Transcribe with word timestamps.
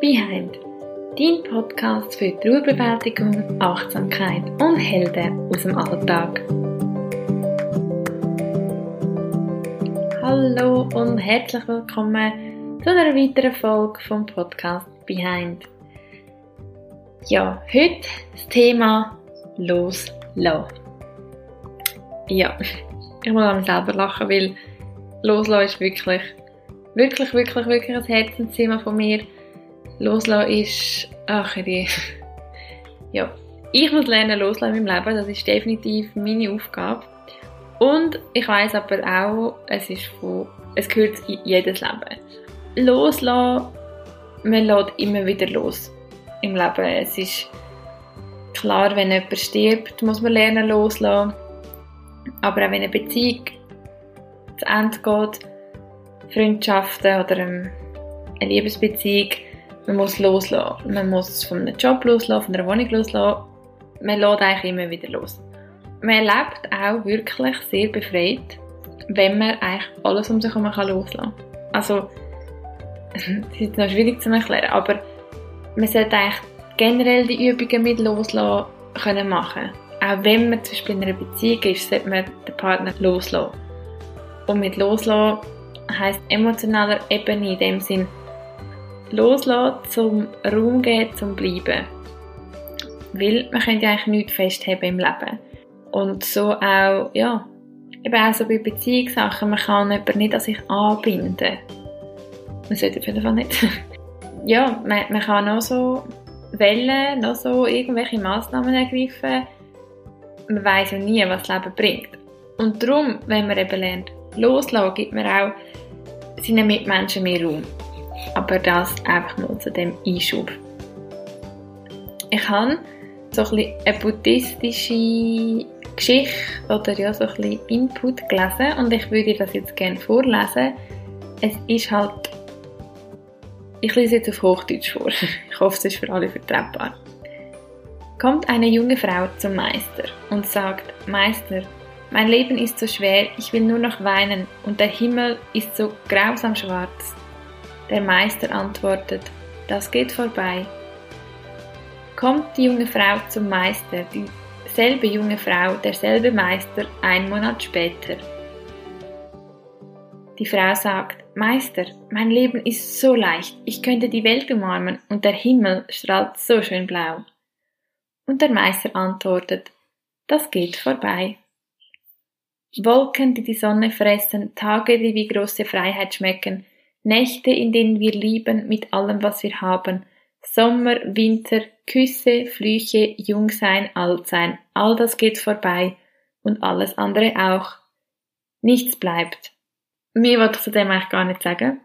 Behind, 0.00 0.58
dein 1.18 1.42
Podcast 1.42 2.18
für 2.18 2.34
Trauerbewältigung, 2.40 3.60
Achtsamkeit 3.60 4.42
und 4.58 4.76
Helden 4.76 5.50
aus 5.50 5.62
dem 5.62 5.76
Alltag. 5.76 6.40
Hallo 10.22 10.88
und 10.94 11.18
herzlich 11.18 11.68
willkommen 11.68 12.80
zu 12.82 12.88
einer 12.88 13.14
weiteren 13.14 13.52
Folge 13.52 14.00
vom 14.08 14.24
Podcast 14.24 14.86
Behind. 15.04 15.68
Ja, 17.26 17.62
heute 17.70 18.08
das 18.32 18.48
Thema 18.48 19.18
Loslassen. 19.58 20.80
Ja, 22.28 22.56
ich 23.22 23.32
muss 23.34 23.42
an 23.42 23.58
mich 23.58 23.66
selber 23.66 23.92
lachen, 23.92 24.30
weil 24.30 24.56
Loslassen 25.22 25.66
ist 25.66 25.80
wirklich, 25.80 26.22
wirklich, 26.94 27.34
wirklich, 27.34 27.66
wirklich 27.66 27.96
ein 27.98 28.04
Herzensthema 28.04 28.78
von 28.78 28.96
mir. 28.96 29.20
Loslassen 30.00 30.50
ist, 30.50 31.08
ach 31.26 31.54
die, 31.54 31.86
ja, 33.12 33.30
ich 33.72 33.92
muss 33.92 34.06
lernen 34.06 34.40
loslassen 34.40 34.76
in 34.76 34.84
meinem 34.84 35.04
Leben, 35.04 35.16
das 35.16 35.28
ist 35.28 35.46
definitiv 35.46 36.16
meine 36.16 36.50
Aufgabe. 36.50 37.02
Und 37.78 38.18
ich 38.32 38.48
weiß 38.48 38.74
aber 38.74 38.98
auch, 39.04 39.54
es 39.68 39.88
ist 39.90 40.06
von, 40.06 40.48
es 40.74 40.88
gehört 40.88 41.18
in 41.28 41.38
jedes 41.44 41.82
Leben. 41.82 42.18
Loslassen, 42.76 43.68
man 44.42 44.64
lässt 44.64 44.92
immer 44.96 45.24
wieder 45.26 45.46
los 45.48 45.92
im 46.42 46.56
Leben. 46.56 46.84
Es 46.84 47.18
ist 47.18 47.48
klar, 48.54 48.96
wenn 48.96 49.12
jemand 49.12 49.38
stirbt, 49.38 50.02
muss 50.02 50.22
man 50.22 50.32
lernen 50.32 50.68
loslassen. 50.68 51.34
Aber 52.40 52.56
auch 52.56 52.70
wenn 52.70 52.74
eine 52.74 52.88
Beziehung 52.88 53.44
zu 54.58 54.66
Ende 54.66 54.98
geht, 54.98 55.40
Freundschaften 56.32 57.20
oder 57.20 57.36
eine 57.36 57.70
Liebesbeziehung, 58.40 59.30
man 59.86 59.96
muss 59.96 60.18
loslassen. 60.18 60.92
Man 60.92 61.10
muss 61.10 61.44
von 61.44 61.60
einem 61.60 61.76
Job 61.76 62.04
loslassen, 62.04 62.46
von 62.46 62.54
einer 62.54 62.66
Wohnung 62.66 62.88
loslassen. 62.90 63.44
Man 64.02 64.20
lässt 64.20 64.42
eigentlich 64.42 64.72
immer 64.72 64.90
wieder 64.90 65.08
los. 65.08 65.40
Man 66.02 66.24
lebt 66.24 66.72
auch 66.72 67.04
wirklich 67.04 67.56
sehr 67.70 67.88
befreit, 67.88 68.58
wenn 69.08 69.38
man 69.38 69.58
eigentlich 69.60 69.90
alles 70.02 70.30
um 70.30 70.40
sich 70.40 70.54
herum 70.54 70.64
loslassen 70.64 71.32
kann. 71.32 71.32
Also, 71.72 72.08
das 73.12 73.60
ist 73.60 73.76
noch 73.76 73.88
schwierig 73.88 74.20
zu 74.22 74.30
erklären, 74.30 74.70
aber 74.70 75.00
man 75.76 75.86
sollte 75.86 76.16
eigentlich 76.16 76.40
generell 76.76 77.26
die 77.26 77.48
Übungen 77.48 77.82
mit 77.82 77.98
Loslassen 77.98 78.66
können 78.94 79.28
machen 79.28 79.70
Auch 80.00 80.24
wenn 80.24 80.50
man 80.50 80.64
zum 80.64 80.72
Beispiel 80.72 80.96
in 80.96 81.02
einer 81.02 81.12
Beziehung 81.12 81.62
ist, 81.62 81.90
sollte 81.90 82.08
man 82.08 82.24
den 82.46 82.56
Partner 82.56 82.92
loslassen. 82.98 83.52
Und 84.46 84.60
mit 84.60 84.76
Loslassen 84.76 85.38
heisst 85.98 86.20
emotionaler 86.28 87.00
Ebene 87.10 87.52
in 87.52 87.58
dem 87.58 87.80
Sinn, 87.80 88.08
loslassen, 89.12 89.78
zum 89.88 90.26
Raum 90.44 90.82
geben, 90.82 91.14
zum 91.16 91.36
Bleiben. 91.36 91.84
Weil 93.12 93.48
man 93.52 93.60
könnte 93.60 93.84
ja 93.84 93.90
eigentlich 93.90 94.06
nichts 94.06 94.32
festheben 94.32 94.88
im 94.88 94.98
Leben. 94.98 95.38
Und 95.92 96.24
so 96.24 96.52
auch, 96.52 97.10
ja, 97.14 97.46
eben 98.04 98.14
auch 98.14 98.34
so 98.34 98.46
bei 98.46 98.58
Beziehungssachen, 98.58 99.50
man 99.50 99.58
kann 99.58 99.90
jemanden 99.90 100.18
nicht 100.18 100.34
an 100.34 100.40
sich 100.40 100.58
anbinden. 100.70 101.58
Man 102.68 102.78
sollte 102.78 103.00
auf 103.00 103.06
jeden 103.06 103.22
Fall 103.22 103.34
nicht. 103.34 103.66
ja, 104.46 104.80
man, 104.86 105.04
man 105.10 105.20
kann 105.20 105.48
auch 105.48 105.60
so 105.60 106.04
wählen, 106.52 107.20
noch 107.20 107.34
so 107.34 107.66
irgendwelche 107.66 108.18
Massnahmen 108.18 108.74
ergreifen. 108.74 109.46
Man 110.48 110.64
weiß 110.64 110.92
ja 110.92 110.98
nie, 110.98 111.24
was 111.28 111.42
das 111.42 111.56
Leben 111.56 111.74
bringt. 111.76 112.08
Und 112.58 112.82
darum, 112.82 113.18
wenn 113.26 113.46
man 113.46 113.58
eben 113.58 113.80
lernt, 113.80 114.12
loslassen, 114.36 114.94
gibt 114.94 115.12
man 115.12 115.26
auch 115.26 115.52
seinen 116.42 116.66
Mitmenschen 116.66 117.22
mehr 117.22 117.44
Raum. 117.44 117.62
Aber 118.34 118.58
das 118.58 118.94
einfach 119.04 119.36
nur 119.38 119.58
zu 119.58 119.70
dem 119.70 119.94
Einschub. 120.06 120.50
Ich 122.30 122.48
habe 122.48 122.78
so 123.32 123.42
ein 123.42 123.74
eine 123.84 123.98
buddhistische 123.98 125.66
Geschichte 125.96 126.34
oder 126.68 126.92
ja, 126.98 127.12
so 127.12 127.24
ein 127.24 127.58
Input 127.68 128.28
gelesen 128.28 128.72
und 128.78 128.92
ich 128.92 129.10
würde 129.10 129.34
das 129.34 129.52
jetzt 129.52 129.76
gerne 129.76 129.98
vorlesen. 129.98 130.74
Es 131.40 131.54
ist 131.66 131.90
halt, 131.90 132.30
ich 133.80 133.94
lese 133.94 134.16
jetzt 134.16 134.28
auf 134.28 134.42
Hochdeutsch 134.42 134.92
vor. 134.92 135.08
Ich 135.50 135.60
hoffe, 135.60 135.76
es 135.76 135.84
ist 135.84 135.96
für 135.98 136.10
alle 136.10 136.28
vertretbar. 136.28 136.94
Kommt 138.18 138.48
eine 138.48 138.66
junge 138.68 138.96
Frau 138.96 139.28
zum 139.36 139.54
Meister 139.54 140.04
und 140.30 140.46
sagt, 140.46 140.92
Meister, 141.06 141.62
mein 142.10 142.28
Leben 142.28 142.56
ist 142.56 142.78
so 142.78 142.86
schwer, 142.86 143.28
ich 143.36 143.52
will 143.52 143.60
nur 143.60 143.78
noch 143.78 144.02
weinen 144.02 144.46
und 144.64 144.80
der 144.80 144.88
Himmel 144.88 145.38
ist 145.52 145.76
so 145.76 145.92
grausam 146.08 146.54
schwarz. 146.54 147.14
Der 147.90 148.00
Meister 148.00 148.52
antwortet, 148.52 149.22
das 149.66 149.90
geht 149.90 150.12
vorbei. 150.12 150.64
Kommt 152.14 152.56
die 152.56 152.66
junge 152.66 152.86
Frau 152.86 153.18
zum 153.28 153.48
Meister, 153.48 154.06
dieselbe 154.14 155.08
junge 155.08 155.36
Frau, 155.36 155.74
derselbe 155.74 156.30
Meister, 156.30 156.86
ein 157.02 157.28
Monat 157.28 157.64
später. 157.64 158.16
Die 160.38 160.46
Frau 160.46 160.72
sagt, 160.74 161.24
Meister, 161.36 161.84
mein 162.10 162.30
Leben 162.30 162.64
ist 162.64 163.00
so 163.00 163.14
leicht, 163.14 163.58
ich 163.64 163.82
könnte 163.82 164.08
die 164.08 164.22
Welt 164.22 164.48
umarmen 164.52 165.00
und 165.08 165.24
der 165.24 165.32
Himmel 165.32 165.84
strahlt 165.88 166.38
so 166.38 166.62
schön 166.62 166.86
blau. 166.86 167.24
Und 168.26 168.40
der 168.40 168.50
Meister 168.50 168.94
antwortet, 168.94 169.72
das 170.28 170.50
geht 170.52 170.76
vorbei. 170.76 171.38
Wolken, 172.84 173.34
die 173.34 173.42
die 173.42 173.54
Sonne 173.54 173.90
fressen, 173.90 174.54
Tage, 174.54 174.96
die 174.98 175.14
wie 175.14 175.26
große 175.26 175.64
Freiheit 175.64 176.14
schmecken, 176.14 176.64
Nächte, 177.02 177.50
in 177.50 177.72
denen 177.72 177.98
wir 177.98 178.12
lieben 178.12 178.68
mit 178.68 178.92
allem, 178.92 179.22
was 179.22 179.42
wir 179.42 179.60
haben. 179.60 180.04
Sommer, 180.42 180.96
Winter, 181.04 181.62
Küsse, 181.86 182.46
Flüche, 182.46 183.14
Jungsein, 183.16 183.90
Altsein, 183.94 184.58
all 184.74 184.96
das 184.96 185.16
geht 185.16 185.38
vorbei 185.38 185.96
und 186.42 186.62
alles 186.62 186.96
andere 186.98 187.34
auch. 187.36 187.76
Nichts 188.62 188.96
bleibt. 188.96 189.52
Mir 190.14 190.38
wollte 190.38 190.56
ich 190.56 190.62
zu 190.62 190.70
dem 190.70 190.90
eigentlich 190.90 191.08
gar 191.08 191.24
nicht 191.24 191.42
sagen. 191.42 191.80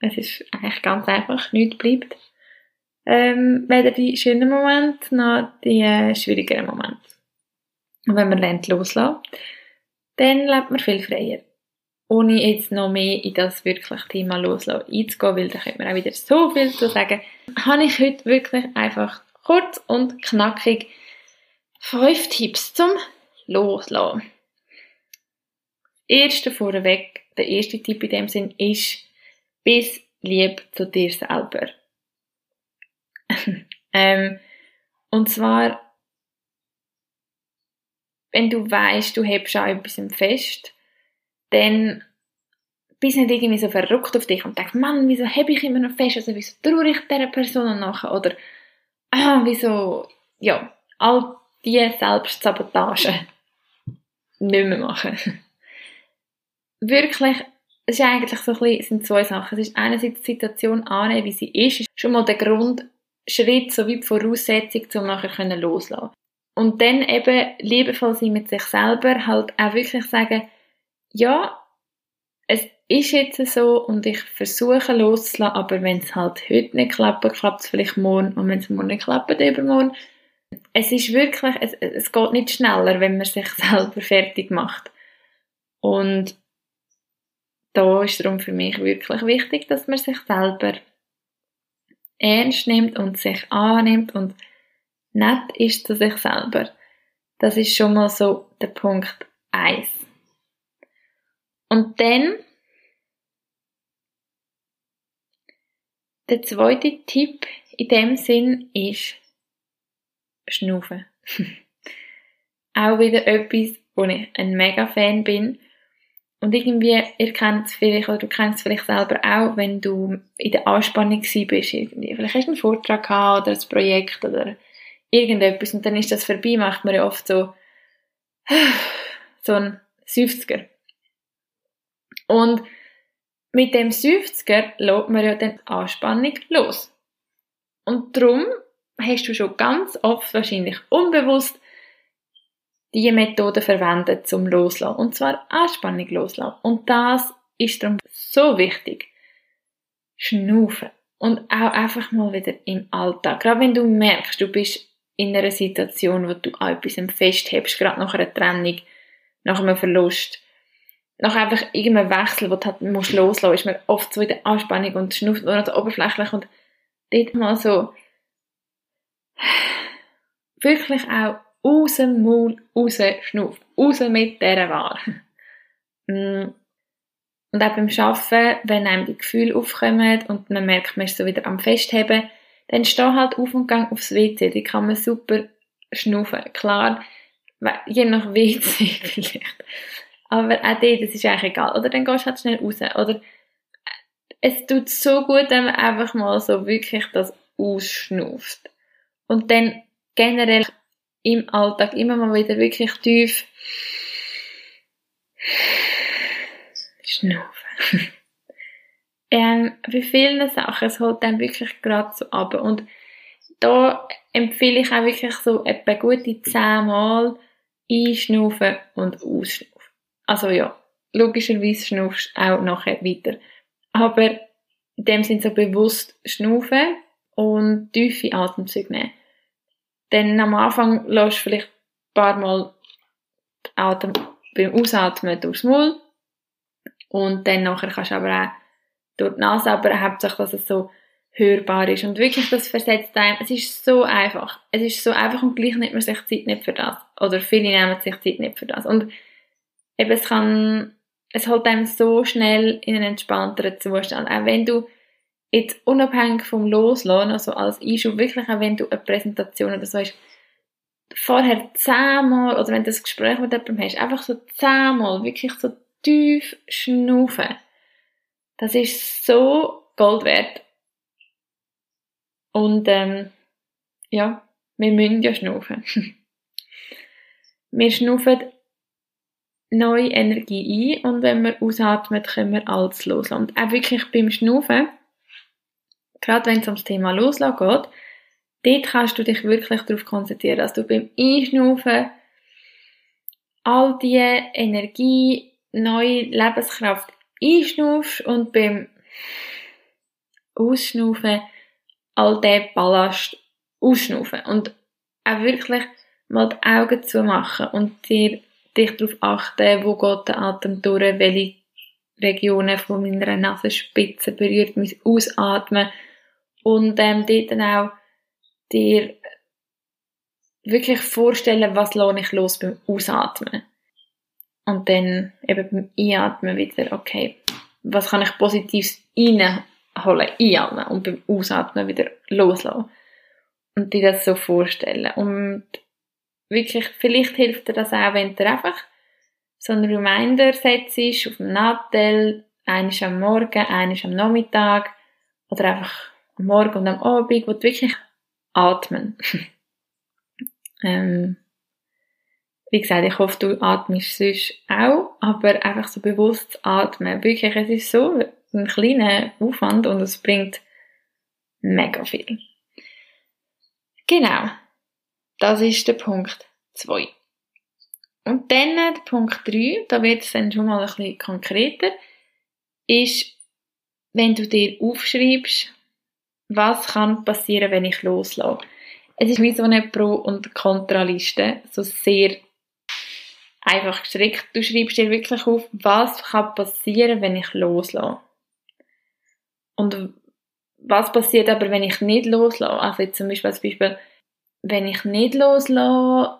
Es 0.00 0.16
ist 0.16 0.44
eigentlich 0.52 0.82
ganz 0.82 1.08
einfach, 1.08 1.52
nichts 1.52 1.78
bleibt. 1.78 2.16
Ähm, 3.06 3.64
weder 3.68 3.90
die 3.90 4.16
schönen 4.16 4.50
Momente 4.50 5.14
noch 5.14 5.50
die 5.64 5.80
äh, 5.80 6.14
schwierigeren 6.14 6.66
Momente. 6.66 6.98
Und 8.06 8.16
wenn 8.16 8.28
man 8.28 8.38
lernt 8.38 8.68
loslassen, 8.68 9.22
dann 10.16 10.46
lebt 10.46 10.70
man 10.70 10.78
viel 10.78 11.02
freier 11.02 11.40
ohne 12.08 12.42
jetzt 12.42 12.72
noch 12.72 12.90
mehr 12.90 13.22
in 13.22 13.34
das 13.34 13.64
wirklich 13.64 14.02
Thema 14.04 14.38
loslassen 14.38 14.92
einzugehen, 14.92 15.36
weil 15.36 15.48
da 15.48 15.58
könnte 15.58 15.78
man 15.78 15.88
auch 15.88 15.94
wieder 15.94 16.12
so 16.12 16.50
viel 16.50 16.72
zu 16.72 16.88
sagen, 16.88 17.20
habe 17.64 17.84
ich 17.84 17.98
heute 17.98 18.24
wirklich 18.24 18.64
einfach 18.74 19.22
kurz 19.42 19.80
und 19.86 20.22
knackig 20.22 20.88
fünf 21.78 22.28
Tipps 22.28 22.74
zum 22.74 22.90
Loslassen. 23.46 24.22
Erste 26.06 26.50
vorweg, 26.50 27.26
der 27.36 27.46
erste 27.46 27.82
Tipp 27.82 28.02
in 28.02 28.10
dem 28.10 28.28
Sinn 28.28 28.54
ist, 28.56 29.04
bis 29.62 30.00
lieb 30.22 30.62
zu 30.72 30.86
dir 30.86 31.12
selber. 31.12 31.68
ähm, 33.92 34.40
und 35.10 35.28
zwar, 35.28 35.80
wenn 38.32 38.48
du 38.48 38.70
weißt, 38.70 39.14
du 39.16 39.22
hebst 39.22 39.56
an 39.56 39.78
etwas 39.78 40.00
fest, 40.16 40.72
dann 41.50 42.04
bist 43.00 43.16
du 43.16 43.20
nicht 43.20 43.30
irgendwie 43.30 43.58
so 43.58 43.68
verrückt 43.68 44.16
auf 44.16 44.26
dich 44.26 44.44
und 44.44 44.58
denkst, 44.58 44.74
Mann, 44.74 45.08
wieso 45.08 45.26
habe 45.26 45.52
ich 45.52 45.62
immer 45.62 45.78
noch 45.78 45.96
fest, 45.96 46.16
also 46.16 46.34
wieso 46.34 46.54
traue 46.62 46.88
ich 46.88 47.00
dieser 47.08 47.28
Person 47.28 47.78
nachher, 47.78 48.12
oder 48.12 48.32
ah, 49.10 49.42
wieso, 49.44 50.08
ja, 50.40 50.72
all 50.98 51.36
diese 51.64 51.94
Selbstsabotage 51.98 53.12
nicht 54.40 54.66
mehr 54.66 54.78
machen. 54.78 55.18
Wirklich, 56.80 57.36
es 57.86 57.98
ist 57.98 58.04
eigentlich 58.04 58.38
so 58.38 58.52
ein 58.52 58.58
bisschen, 58.58 58.82
sind 58.82 59.06
zwei 59.06 59.24
Sachen. 59.24 59.58
Es 59.58 59.68
ist 59.68 59.76
einerseits 59.76 60.20
die 60.20 60.32
Situation 60.32 60.86
annehmen, 60.86 61.24
wie 61.24 61.32
sie 61.32 61.50
ist, 61.50 61.80
ist 61.80 61.88
schon 61.96 62.12
mal 62.12 62.24
der 62.24 62.36
Grundschritt, 62.36 63.72
so 63.72 63.86
wie 63.86 63.96
die 63.96 64.06
Voraussetzung, 64.06 64.86
um 64.94 65.06
nachher 65.06 65.56
loslassen 65.56 66.10
Und 66.54 66.80
dann 66.80 67.02
eben 67.02 67.56
liebevoll 67.60 68.14
sein 68.14 68.32
mit 68.32 68.48
sich 68.48 68.62
selber, 68.62 69.26
halt 69.26 69.52
auch 69.58 69.74
wirklich 69.74 70.04
sagen, 70.04 70.48
ja, 71.12 71.62
es 72.46 72.66
ist 72.88 73.12
jetzt 73.12 73.44
so 73.46 73.84
und 73.84 74.06
ich 74.06 74.20
versuche 74.22 74.94
loszulassen, 74.94 75.56
aber 75.56 75.82
wenn 75.82 75.98
es 75.98 76.14
halt 76.14 76.48
heute 76.48 76.74
nicht 76.76 76.92
klappt, 76.92 77.30
klappt 77.34 77.60
es 77.60 77.68
vielleicht 77.68 77.96
morgen 77.96 78.32
und 78.32 78.48
wenn 78.48 78.58
es 78.58 78.70
morgen 78.70 78.88
nicht 78.88 79.04
klappt, 79.04 79.30
übermorgen. 79.30 79.94
Es 80.72 80.92
ist 80.92 81.12
wirklich, 81.12 81.56
es, 81.60 81.74
es 81.74 82.10
geht 82.10 82.32
nicht 82.32 82.50
schneller, 82.50 83.00
wenn 83.00 83.18
man 83.18 83.26
sich 83.26 83.48
selber 83.56 84.00
fertig 84.00 84.50
macht. 84.50 84.90
Und 85.80 86.36
da 87.74 88.02
ist 88.02 88.24
darum 88.24 88.40
für 88.40 88.52
mich 88.52 88.78
wirklich 88.78 89.22
wichtig, 89.22 89.68
dass 89.68 89.86
man 89.86 89.98
sich 89.98 90.18
selber 90.22 90.74
ernst 92.18 92.66
nimmt 92.66 92.98
und 92.98 93.18
sich 93.18 93.46
annimmt 93.50 94.14
und 94.14 94.34
nett 95.12 95.54
ist 95.54 95.86
zu 95.86 95.94
sich 95.94 96.16
selber. 96.16 96.70
Das 97.38 97.56
ist 97.56 97.76
schon 97.76 97.94
mal 97.94 98.08
so 98.08 98.50
der 98.60 98.68
Punkt 98.68 99.26
eins. 99.52 100.07
Und 101.68 102.00
dann 102.00 102.38
Der 106.28 106.42
zweite 106.42 106.98
Tipp 107.06 107.46
in 107.78 107.88
dem 107.88 108.16
Sinn 108.16 108.68
ist 108.74 109.14
Schnaufen. 110.46 111.06
Auch 112.74 112.98
wieder 112.98 113.26
etwas, 113.26 113.76
wo 113.94 114.04
ich 114.04 114.28
ein 114.34 114.52
mega 114.52 114.86
Fan 114.88 115.24
bin. 115.24 115.58
Und 116.40 116.54
irgendwie, 116.54 117.02
ihr 117.16 117.32
kennt 117.32 117.66
es 117.66 117.74
vielleicht, 117.74 118.08
oder 118.08 118.18
du 118.18 118.28
kennst 118.28 118.58
es 118.58 118.62
vielleicht 118.62 118.86
selber 118.86 119.20
auch, 119.24 119.56
wenn 119.56 119.80
du 119.80 120.20
in 120.36 120.52
der 120.52 120.68
Anspannung 120.68 121.20
bist, 121.20 121.74
irgendwie. 121.74 122.14
Vielleicht 122.14 122.34
hast 122.34 122.46
du 122.46 122.52
einen 122.52 122.60
Vortrag 122.60 123.02
gehabt, 123.02 123.48
oder 123.48 123.56
ein 123.56 123.68
Projekt, 123.68 124.24
oder 124.24 124.54
irgendetwas, 125.10 125.74
und 125.74 125.84
dann 125.84 125.96
ist 125.96 126.12
das 126.12 126.24
vorbei, 126.24 126.56
macht 126.56 126.84
man 126.84 126.94
ja 126.94 127.04
oft 127.04 127.26
so, 127.26 127.54
so 129.42 129.54
ein 129.54 129.80
Seufzer. 130.06 130.60
Und 132.28 132.62
mit 133.52 133.74
dem 133.74 133.90
Seufzer 133.90 134.72
lässt 134.78 135.08
man 135.08 135.24
ja 135.24 135.34
dann 135.34 135.58
Anspannung 135.64 136.34
los. 136.48 136.94
Und 137.84 138.16
darum 138.16 138.44
hast 139.00 139.26
du 139.26 139.34
schon 139.34 139.56
ganz 139.56 139.98
oft 140.02 140.32
wahrscheinlich 140.34 140.78
unbewusst 140.90 141.58
diese 142.94 143.12
Methode 143.12 143.60
verwendet 143.60 144.26
zum 144.26 144.46
Loslassen. 144.46 144.96
Und 144.96 145.14
zwar 145.14 145.46
Anspannung 145.50 146.08
loslassen. 146.08 146.58
Und 146.62 146.88
das 146.88 147.32
ist 147.58 147.82
darum 147.82 147.98
so 148.10 148.58
wichtig. 148.58 149.08
Schnaufen. 150.16 150.90
Und 151.18 151.40
auch 151.50 151.72
einfach 151.72 152.12
mal 152.12 152.32
wieder 152.32 152.54
im 152.64 152.86
Alltag. 152.90 153.40
Gerade 153.40 153.60
wenn 153.60 153.74
du 153.74 153.84
merkst, 153.84 154.40
du 154.40 154.46
bist 154.46 154.88
in 155.16 155.36
einer 155.36 155.50
Situation, 155.50 156.28
wo 156.28 156.34
du 156.34 156.50
an 156.60 156.76
etwas 156.76 156.94
festhebst, 157.14 157.78
gerade 157.78 157.98
nach 157.98 158.14
einer 158.14 158.32
Trennung, 158.32 158.80
nach 159.42 159.60
einem 159.60 159.76
Verlust, 159.76 160.40
nach 161.18 161.34
einfach 161.34 161.62
irgendeinem 161.72 162.10
Wechsel, 162.10 162.50
wo 162.50 162.56
du 162.56 162.66
halt 162.66 162.80
musst 162.80 163.12
loslassen, 163.12 163.54
ist 163.54 163.66
man 163.66 163.76
oft 163.86 164.14
so 164.14 164.20
in 164.20 164.28
der 164.28 164.46
Anspannung 164.46 164.94
und 164.94 165.14
schnauft 165.14 165.42
nur 165.42 165.56
noch 165.56 165.66
so 165.66 165.74
oberflächlich 165.74 166.32
und 166.32 166.48
dort 167.10 167.34
mal 167.34 167.56
so 167.56 167.92
wirklich 170.60 171.08
auch 171.08 171.36
aus 171.62 171.96
dem 171.96 172.22
Mund 172.22 172.60
raus 172.74 173.00
schnauft. 173.22 173.62
Raus 173.76 174.00
mit 174.00 174.40
dieser 174.40 174.68
Ware. 174.68 174.98
Mm. 176.10 176.54
Und 177.52 177.62
auch 177.62 177.76
beim 177.76 177.90
Arbeiten, 177.98 178.60
wenn 178.64 178.86
einem 178.86 179.04
die 179.04 179.18
Gefühle 179.18 179.54
aufkommen 179.54 180.24
und 180.28 180.48
man 180.48 180.64
merkt, 180.64 180.96
man 180.96 181.04
ist 181.04 181.18
so 181.18 181.26
wieder 181.26 181.44
am 181.44 181.58
Festheben, 181.58 182.30
dann 182.68 182.86
steh 182.86 183.02
halt 183.02 183.36
auf 183.36 183.52
und 183.52 183.66
gang 183.66 183.92
aufs 183.92 184.14
WC. 184.14 184.48
Die 184.48 184.62
kann 184.62 184.86
man 184.86 184.96
super 184.96 185.44
schnaufen. 185.92 186.40
Klar, 186.54 187.04
je 187.84 188.06
nach 188.06 188.32
WC 188.32 188.86
vielleicht. 189.02 189.64
Aber 190.28 190.54
auch 190.54 190.80
dort, 190.80 191.02
das 191.02 191.14
ist 191.14 191.24
eigentlich 191.24 191.52
egal. 191.52 191.78
Oder 191.78 191.88
dann 191.88 192.04
gehst 192.04 192.24
du 192.24 192.30
halt 192.30 192.40
schnell 192.40 192.56
raus. 192.56 192.80
Oder 192.80 193.20
es 194.40 194.66
tut 194.66 194.88
so 194.88 195.24
gut, 195.24 195.50
wenn 195.50 195.64
man 195.64 195.74
einfach 195.74 196.14
mal 196.14 196.38
so 196.40 196.66
wirklich 196.66 197.06
das 197.12 197.32
ausschnauft. 197.56 198.70
Und 199.26 199.50
dann 199.50 199.82
generell 200.14 200.66
im 201.22 201.48
Alltag 201.52 201.94
immer 201.94 202.16
mal 202.16 202.34
wieder 202.34 202.56
wirklich 202.56 202.92
tief 202.94 203.46
schnaufen. 207.02 207.48
ähm, 209.30 209.72
bei 209.90 210.02
vielen 210.02 210.48
Sachen, 210.50 210.86
es 210.86 211.00
holt 211.00 211.22
dann 211.22 211.38
wirklich 211.38 211.82
gerade 211.82 212.12
so 212.14 212.30
ab. 212.30 212.54
Und 212.54 212.84
da 213.60 214.06
empfehle 214.32 214.80
ich 214.80 214.92
auch 214.92 215.04
wirklich 215.04 215.34
so 215.34 215.64
etwa 215.64 215.94
gute 215.94 216.40
zehnmal 216.42 217.38
einschnaufen 217.90 218.76
und 218.94 219.22
ausschnaufen. 219.22 219.77
Also 220.28 220.50
ja, 220.50 220.76
logischerweise 221.14 221.86
schnaufst 221.86 222.36
du 222.36 222.40
auch 222.42 222.60
nachher 222.60 223.02
weiter. 223.02 223.38
Aber 223.92 224.38
in 224.96 225.04
dem 225.04 225.24
Sinne 225.24 225.40
so 225.40 225.50
bewusst 225.50 226.18
schnaufen 226.26 226.96
und 227.34 227.92
tiefe 227.92 228.32
Atemzüge 228.32 228.92
nehmen. 228.92 229.12
Dann 230.10 230.38
am 230.38 230.54
Anfang 230.54 231.08
lässt 231.08 231.38
du 231.38 231.42
vielleicht 231.42 231.68
ein 231.68 232.14
paar 232.14 232.36
Mal 232.36 232.74
Atem 233.74 234.12
beim 234.54 234.74
Ausatmen 234.74 235.40
durchs 235.40 235.64
Maul. 235.64 235.96
Und 237.08 237.48
dann 237.48 237.62
nachher 237.62 237.88
kannst 237.88 238.10
du 238.10 238.16
aber 238.16 238.44
auch 238.44 238.50
durch 239.16 239.34
die 239.34 239.40
Nase, 239.40 239.70
aber 239.70 239.98
hauptsächlich, 239.98 240.36
dass 240.36 240.52
es 240.52 240.68
so 240.68 240.90
hörbar 241.30 241.88
ist. 241.88 242.04
Und 242.04 242.18
wirklich, 242.18 242.50
das 242.50 242.68
versetzt 242.68 243.16
einem, 243.16 243.38
es 243.40 243.50
ist 243.50 243.82
so 243.82 244.02
einfach. 244.02 244.60
Es 244.72 244.82
ist 244.82 245.02
so 245.02 245.10
einfach 245.10 245.42
und 245.42 245.56
gleich 245.56 245.76
nimmt 245.76 245.92
man 245.92 246.02
sich 246.02 246.18
Zeit 246.26 246.46
nicht 246.46 246.64
für 246.64 246.74
das. 246.74 246.98
Oder 247.18 247.40
viele 247.40 247.70
nehmen 247.70 247.98
sich 248.02 248.20
Zeit 248.20 248.40
nicht 248.40 248.58
für 248.58 248.66
das. 248.66 248.84
Und 248.84 249.10
eben, 249.98 250.10
es 250.10 250.24
kann, 250.24 250.94
es 251.32 251.48
holt 251.48 251.66
einem 251.66 251.84
so 251.84 252.24
schnell 252.24 252.80
in 252.82 252.94
einen 252.94 253.04
entspannteren 253.04 253.78
Zustand. 253.80 254.30
Auch 254.30 254.44
wenn 254.44 254.64
du 254.64 254.88
jetzt 255.50 255.80
unabhängig 255.84 256.44
vom 256.44 256.66
Loslassen, 256.66 257.32
also 257.32 257.52
als 257.52 257.82
Einschub, 257.82 258.16
wirklich 258.16 258.48
auch 258.48 258.60
wenn 258.60 258.76
du 258.76 258.88
eine 258.88 259.00
Präsentation 259.00 259.74
oder 259.74 259.84
so 259.84 259.98
hast, 259.98 260.14
vorher 261.14 261.70
zehnmal, 261.74 262.54
oder 262.54 262.68
wenn 262.68 262.84
du 262.84 262.90
das 262.90 263.02
Gespräch 263.02 263.38
mit 263.38 263.52
jemandem 263.52 263.80
hast, 263.80 263.98
einfach 263.98 264.22
so 264.22 264.34
zehnmal, 264.54 265.22
wirklich 265.22 265.52
so 265.54 265.70
tief 266.02 266.56
schnaufen. 266.68 267.56
Das 268.56 268.74
ist 268.74 269.24
so 269.26 269.84
Gold 269.96 270.24
wert. 270.24 270.62
Und, 272.52 272.88
ähm, 272.88 273.30
ja, 274.10 274.46
wir 274.76 274.92
müssen 274.92 275.22
ja 275.22 275.34
schnaufen. 275.34 275.84
wir 277.70 277.90
schnaufen 277.90 278.40
neue 279.70 280.08
Energie 280.08 281.00
ein 281.02 281.04
und 281.04 281.22
wenn 281.22 281.42
wir 281.42 281.62
ausatmen, 281.62 282.22
können 282.22 282.52
wir 282.52 282.68
alles 282.68 283.06
loslassen. 283.06 283.42
Und 283.42 283.56
auch 283.60 283.70
wirklich 283.70 284.10
beim 284.12 284.30
Schnaufen, 284.30 284.88
gerade 286.20 286.50
wenn 286.50 286.60
es 286.60 286.66
ums 286.66 286.84
Thema 286.84 287.12
Loslassen 287.12 287.56
geht, 287.56 287.88
dort 288.62 288.86
kannst 288.86 289.18
du 289.18 289.24
dich 289.24 289.44
wirklich 289.44 289.82
darauf 289.82 290.04
konzentrieren, 290.04 290.58
dass 290.58 290.72
du 290.72 290.84
beim 290.84 291.10
Einschnaufen 291.18 292.10
all 293.64 293.98
die 294.00 294.16
Energie, 294.16 295.52
neue 295.72 296.22
Lebenskraft 296.22 297.12
einschnaufst 297.42 298.22
und 298.22 298.52
beim 298.52 298.88
Ausschnaufen 300.54 301.42
all 302.14 302.40
den 302.40 302.68
Ballast 302.74 303.36
ausschnaufen. 303.80 304.40
Und 304.46 304.74
auch 305.24 305.42
wirklich 305.42 305.84
mal 306.28 306.48
die 306.48 306.66
Augen 306.66 307.02
zu 307.02 307.22
machen 307.22 307.68
und 307.68 308.08
dir, 308.08 308.40
dich 308.76 308.96
darauf 308.96 309.16
achten, 309.20 309.84
wo 309.84 309.96
geht 309.96 310.28
der 310.28 310.38
Atem 310.38 310.82
durch, 310.82 311.18
welche 311.18 311.54
Regionen 312.20 312.78
von 312.78 313.02
meiner 313.02 313.36
Nasenspitze 313.36 314.32
berührt 314.32 314.76
mein 314.76 314.92
Ausatmen 315.04 315.88
und 316.62 316.98
ähm, 316.98 317.24
dort 317.26 317.50
dann 317.50 317.62
auch 317.62 317.90
dir 318.72 319.14
wirklich 320.64 321.00
vorstellen, 321.00 321.74
was 321.74 321.94
lohne 321.94 322.20
ich 322.20 322.32
los 322.32 322.58
beim 322.58 322.78
Ausatmen. 322.86 323.62
Und 324.66 324.88
dann 324.88 325.32
eben 325.46 325.68
beim 325.70 325.90
Einatmen 325.98 326.56
wieder, 326.56 326.92
okay, 326.92 327.36
was 327.82 328.10
kann 328.10 328.22
ich 328.22 328.36
Positives 328.36 329.02
reinholen, 329.16 330.28
einatmen 330.38 330.86
und 330.88 331.04
beim 331.04 331.22
Ausatmen 331.26 331.88
wieder 331.88 332.10
loslassen. 332.28 332.90
Und 333.76 333.94
dir 333.94 334.12
das 334.12 334.24
so 334.24 334.34
vorstellen. 334.34 335.12
Und 335.16 335.64
wirklich, 336.48 336.88
vielleicht 336.98 337.36
hilft 337.36 337.68
dir 337.68 337.72
das 337.72 337.92
auch, 337.92 338.14
wenn 338.14 338.34
du 338.34 338.46
einfach 338.46 338.76
so 339.58 339.72
einen 339.72 339.84
Reminder 339.84 340.52
setzt 340.52 340.98
auf 341.26 341.36
dem 341.36 341.52
Nattel, 341.52 342.44
eines 342.64 343.02
am 343.02 343.18
Morgen, 343.18 343.66
eines 343.66 344.04
am 344.04 344.10
Nachmittag 344.10 344.94
oder 345.48 345.76
einfach 345.76 346.10
am 346.36 346.46
Morgen 346.46 346.78
und 346.78 346.88
am 346.88 347.02
Abend, 347.02 347.46
wo 347.46 347.52
du 347.52 347.62
wirklich 347.62 347.94
atmen. 348.52 349.16
ähm, 350.82 351.36
wie 352.70 352.80
gesagt, 352.80 353.06
ich 353.06 353.18
hoffe, 353.18 353.38
du 353.38 353.62
atmest 353.62 354.18
sonst 354.18 354.54
auch, 354.68 355.16
aber 355.20 355.64
einfach 355.64 355.88
so 355.88 356.00
bewusst 356.00 356.60
atmen. 356.62 357.24
Wirklich, 357.24 357.56
es 357.56 357.68
ist 357.68 357.90
so 357.90 358.22
ein 358.52 358.66
kleiner 358.66 359.32
Aufwand 359.40 359.86
und 359.86 360.00
es 360.02 360.18
bringt 360.18 360.60
mega 361.60 362.04
viel. 362.04 362.38
Genau. 364.06 364.50
Das 365.38 365.60
ist 365.60 365.86
der 365.86 365.94
Punkt 365.94 366.46
2. 366.74 367.08
Und 368.24 368.50
dann 368.52 368.76
der 368.76 369.00
Punkt 369.06 369.40
3, 369.46 369.86
da 369.88 370.02
wird 370.02 370.22
es 370.22 370.32
dann 370.32 370.52
schon 370.52 370.66
mal 370.66 370.80
ein 370.80 370.86
bisschen 370.86 371.18
konkreter, 371.18 371.92
ist, 372.86 373.36
wenn 374.12 374.34
du 374.34 374.46
dir 374.46 374.76
aufschreibst, 374.80 375.72
was 376.48 376.86
kann 376.88 377.24
passieren, 377.24 377.70
wenn 377.70 377.84
ich 377.84 378.02
loslasse. 378.02 378.58
Es 379.16 379.30
ist 379.30 379.40
wie 379.40 379.52
so 379.52 379.62
eine 379.62 379.88
Pro- 379.88 380.14
und 380.14 380.54
Kontraliste, 380.54 381.62
so 381.70 381.82
sehr 381.82 382.36
einfach 383.62 384.02
gestrickt. 384.02 384.46
Du 384.54 384.62
schreibst 384.62 384.96
dir 384.96 385.10
wirklich 385.10 385.46
auf, 385.46 385.68
was 385.72 386.22
kann 386.22 386.54
passieren, 386.54 387.20
wenn 387.20 387.36
ich 387.36 387.52
loslasse. 387.54 388.20
Und 389.76 390.14
was 390.78 391.12
passiert 391.12 391.48
aber, 391.48 391.70
wenn 391.70 391.82
ich 391.82 392.00
nicht 392.00 392.26
loslasse? 392.26 392.80
Also 392.80 393.02
jetzt 393.02 393.18
zum 393.18 393.28
Beispiel 393.28 393.50
als 393.50 393.60
Beispiel, 393.60 393.98
wenn 394.62 394.86
ich 394.86 395.04
nicht 395.04 395.34
loslasse, 395.34 396.38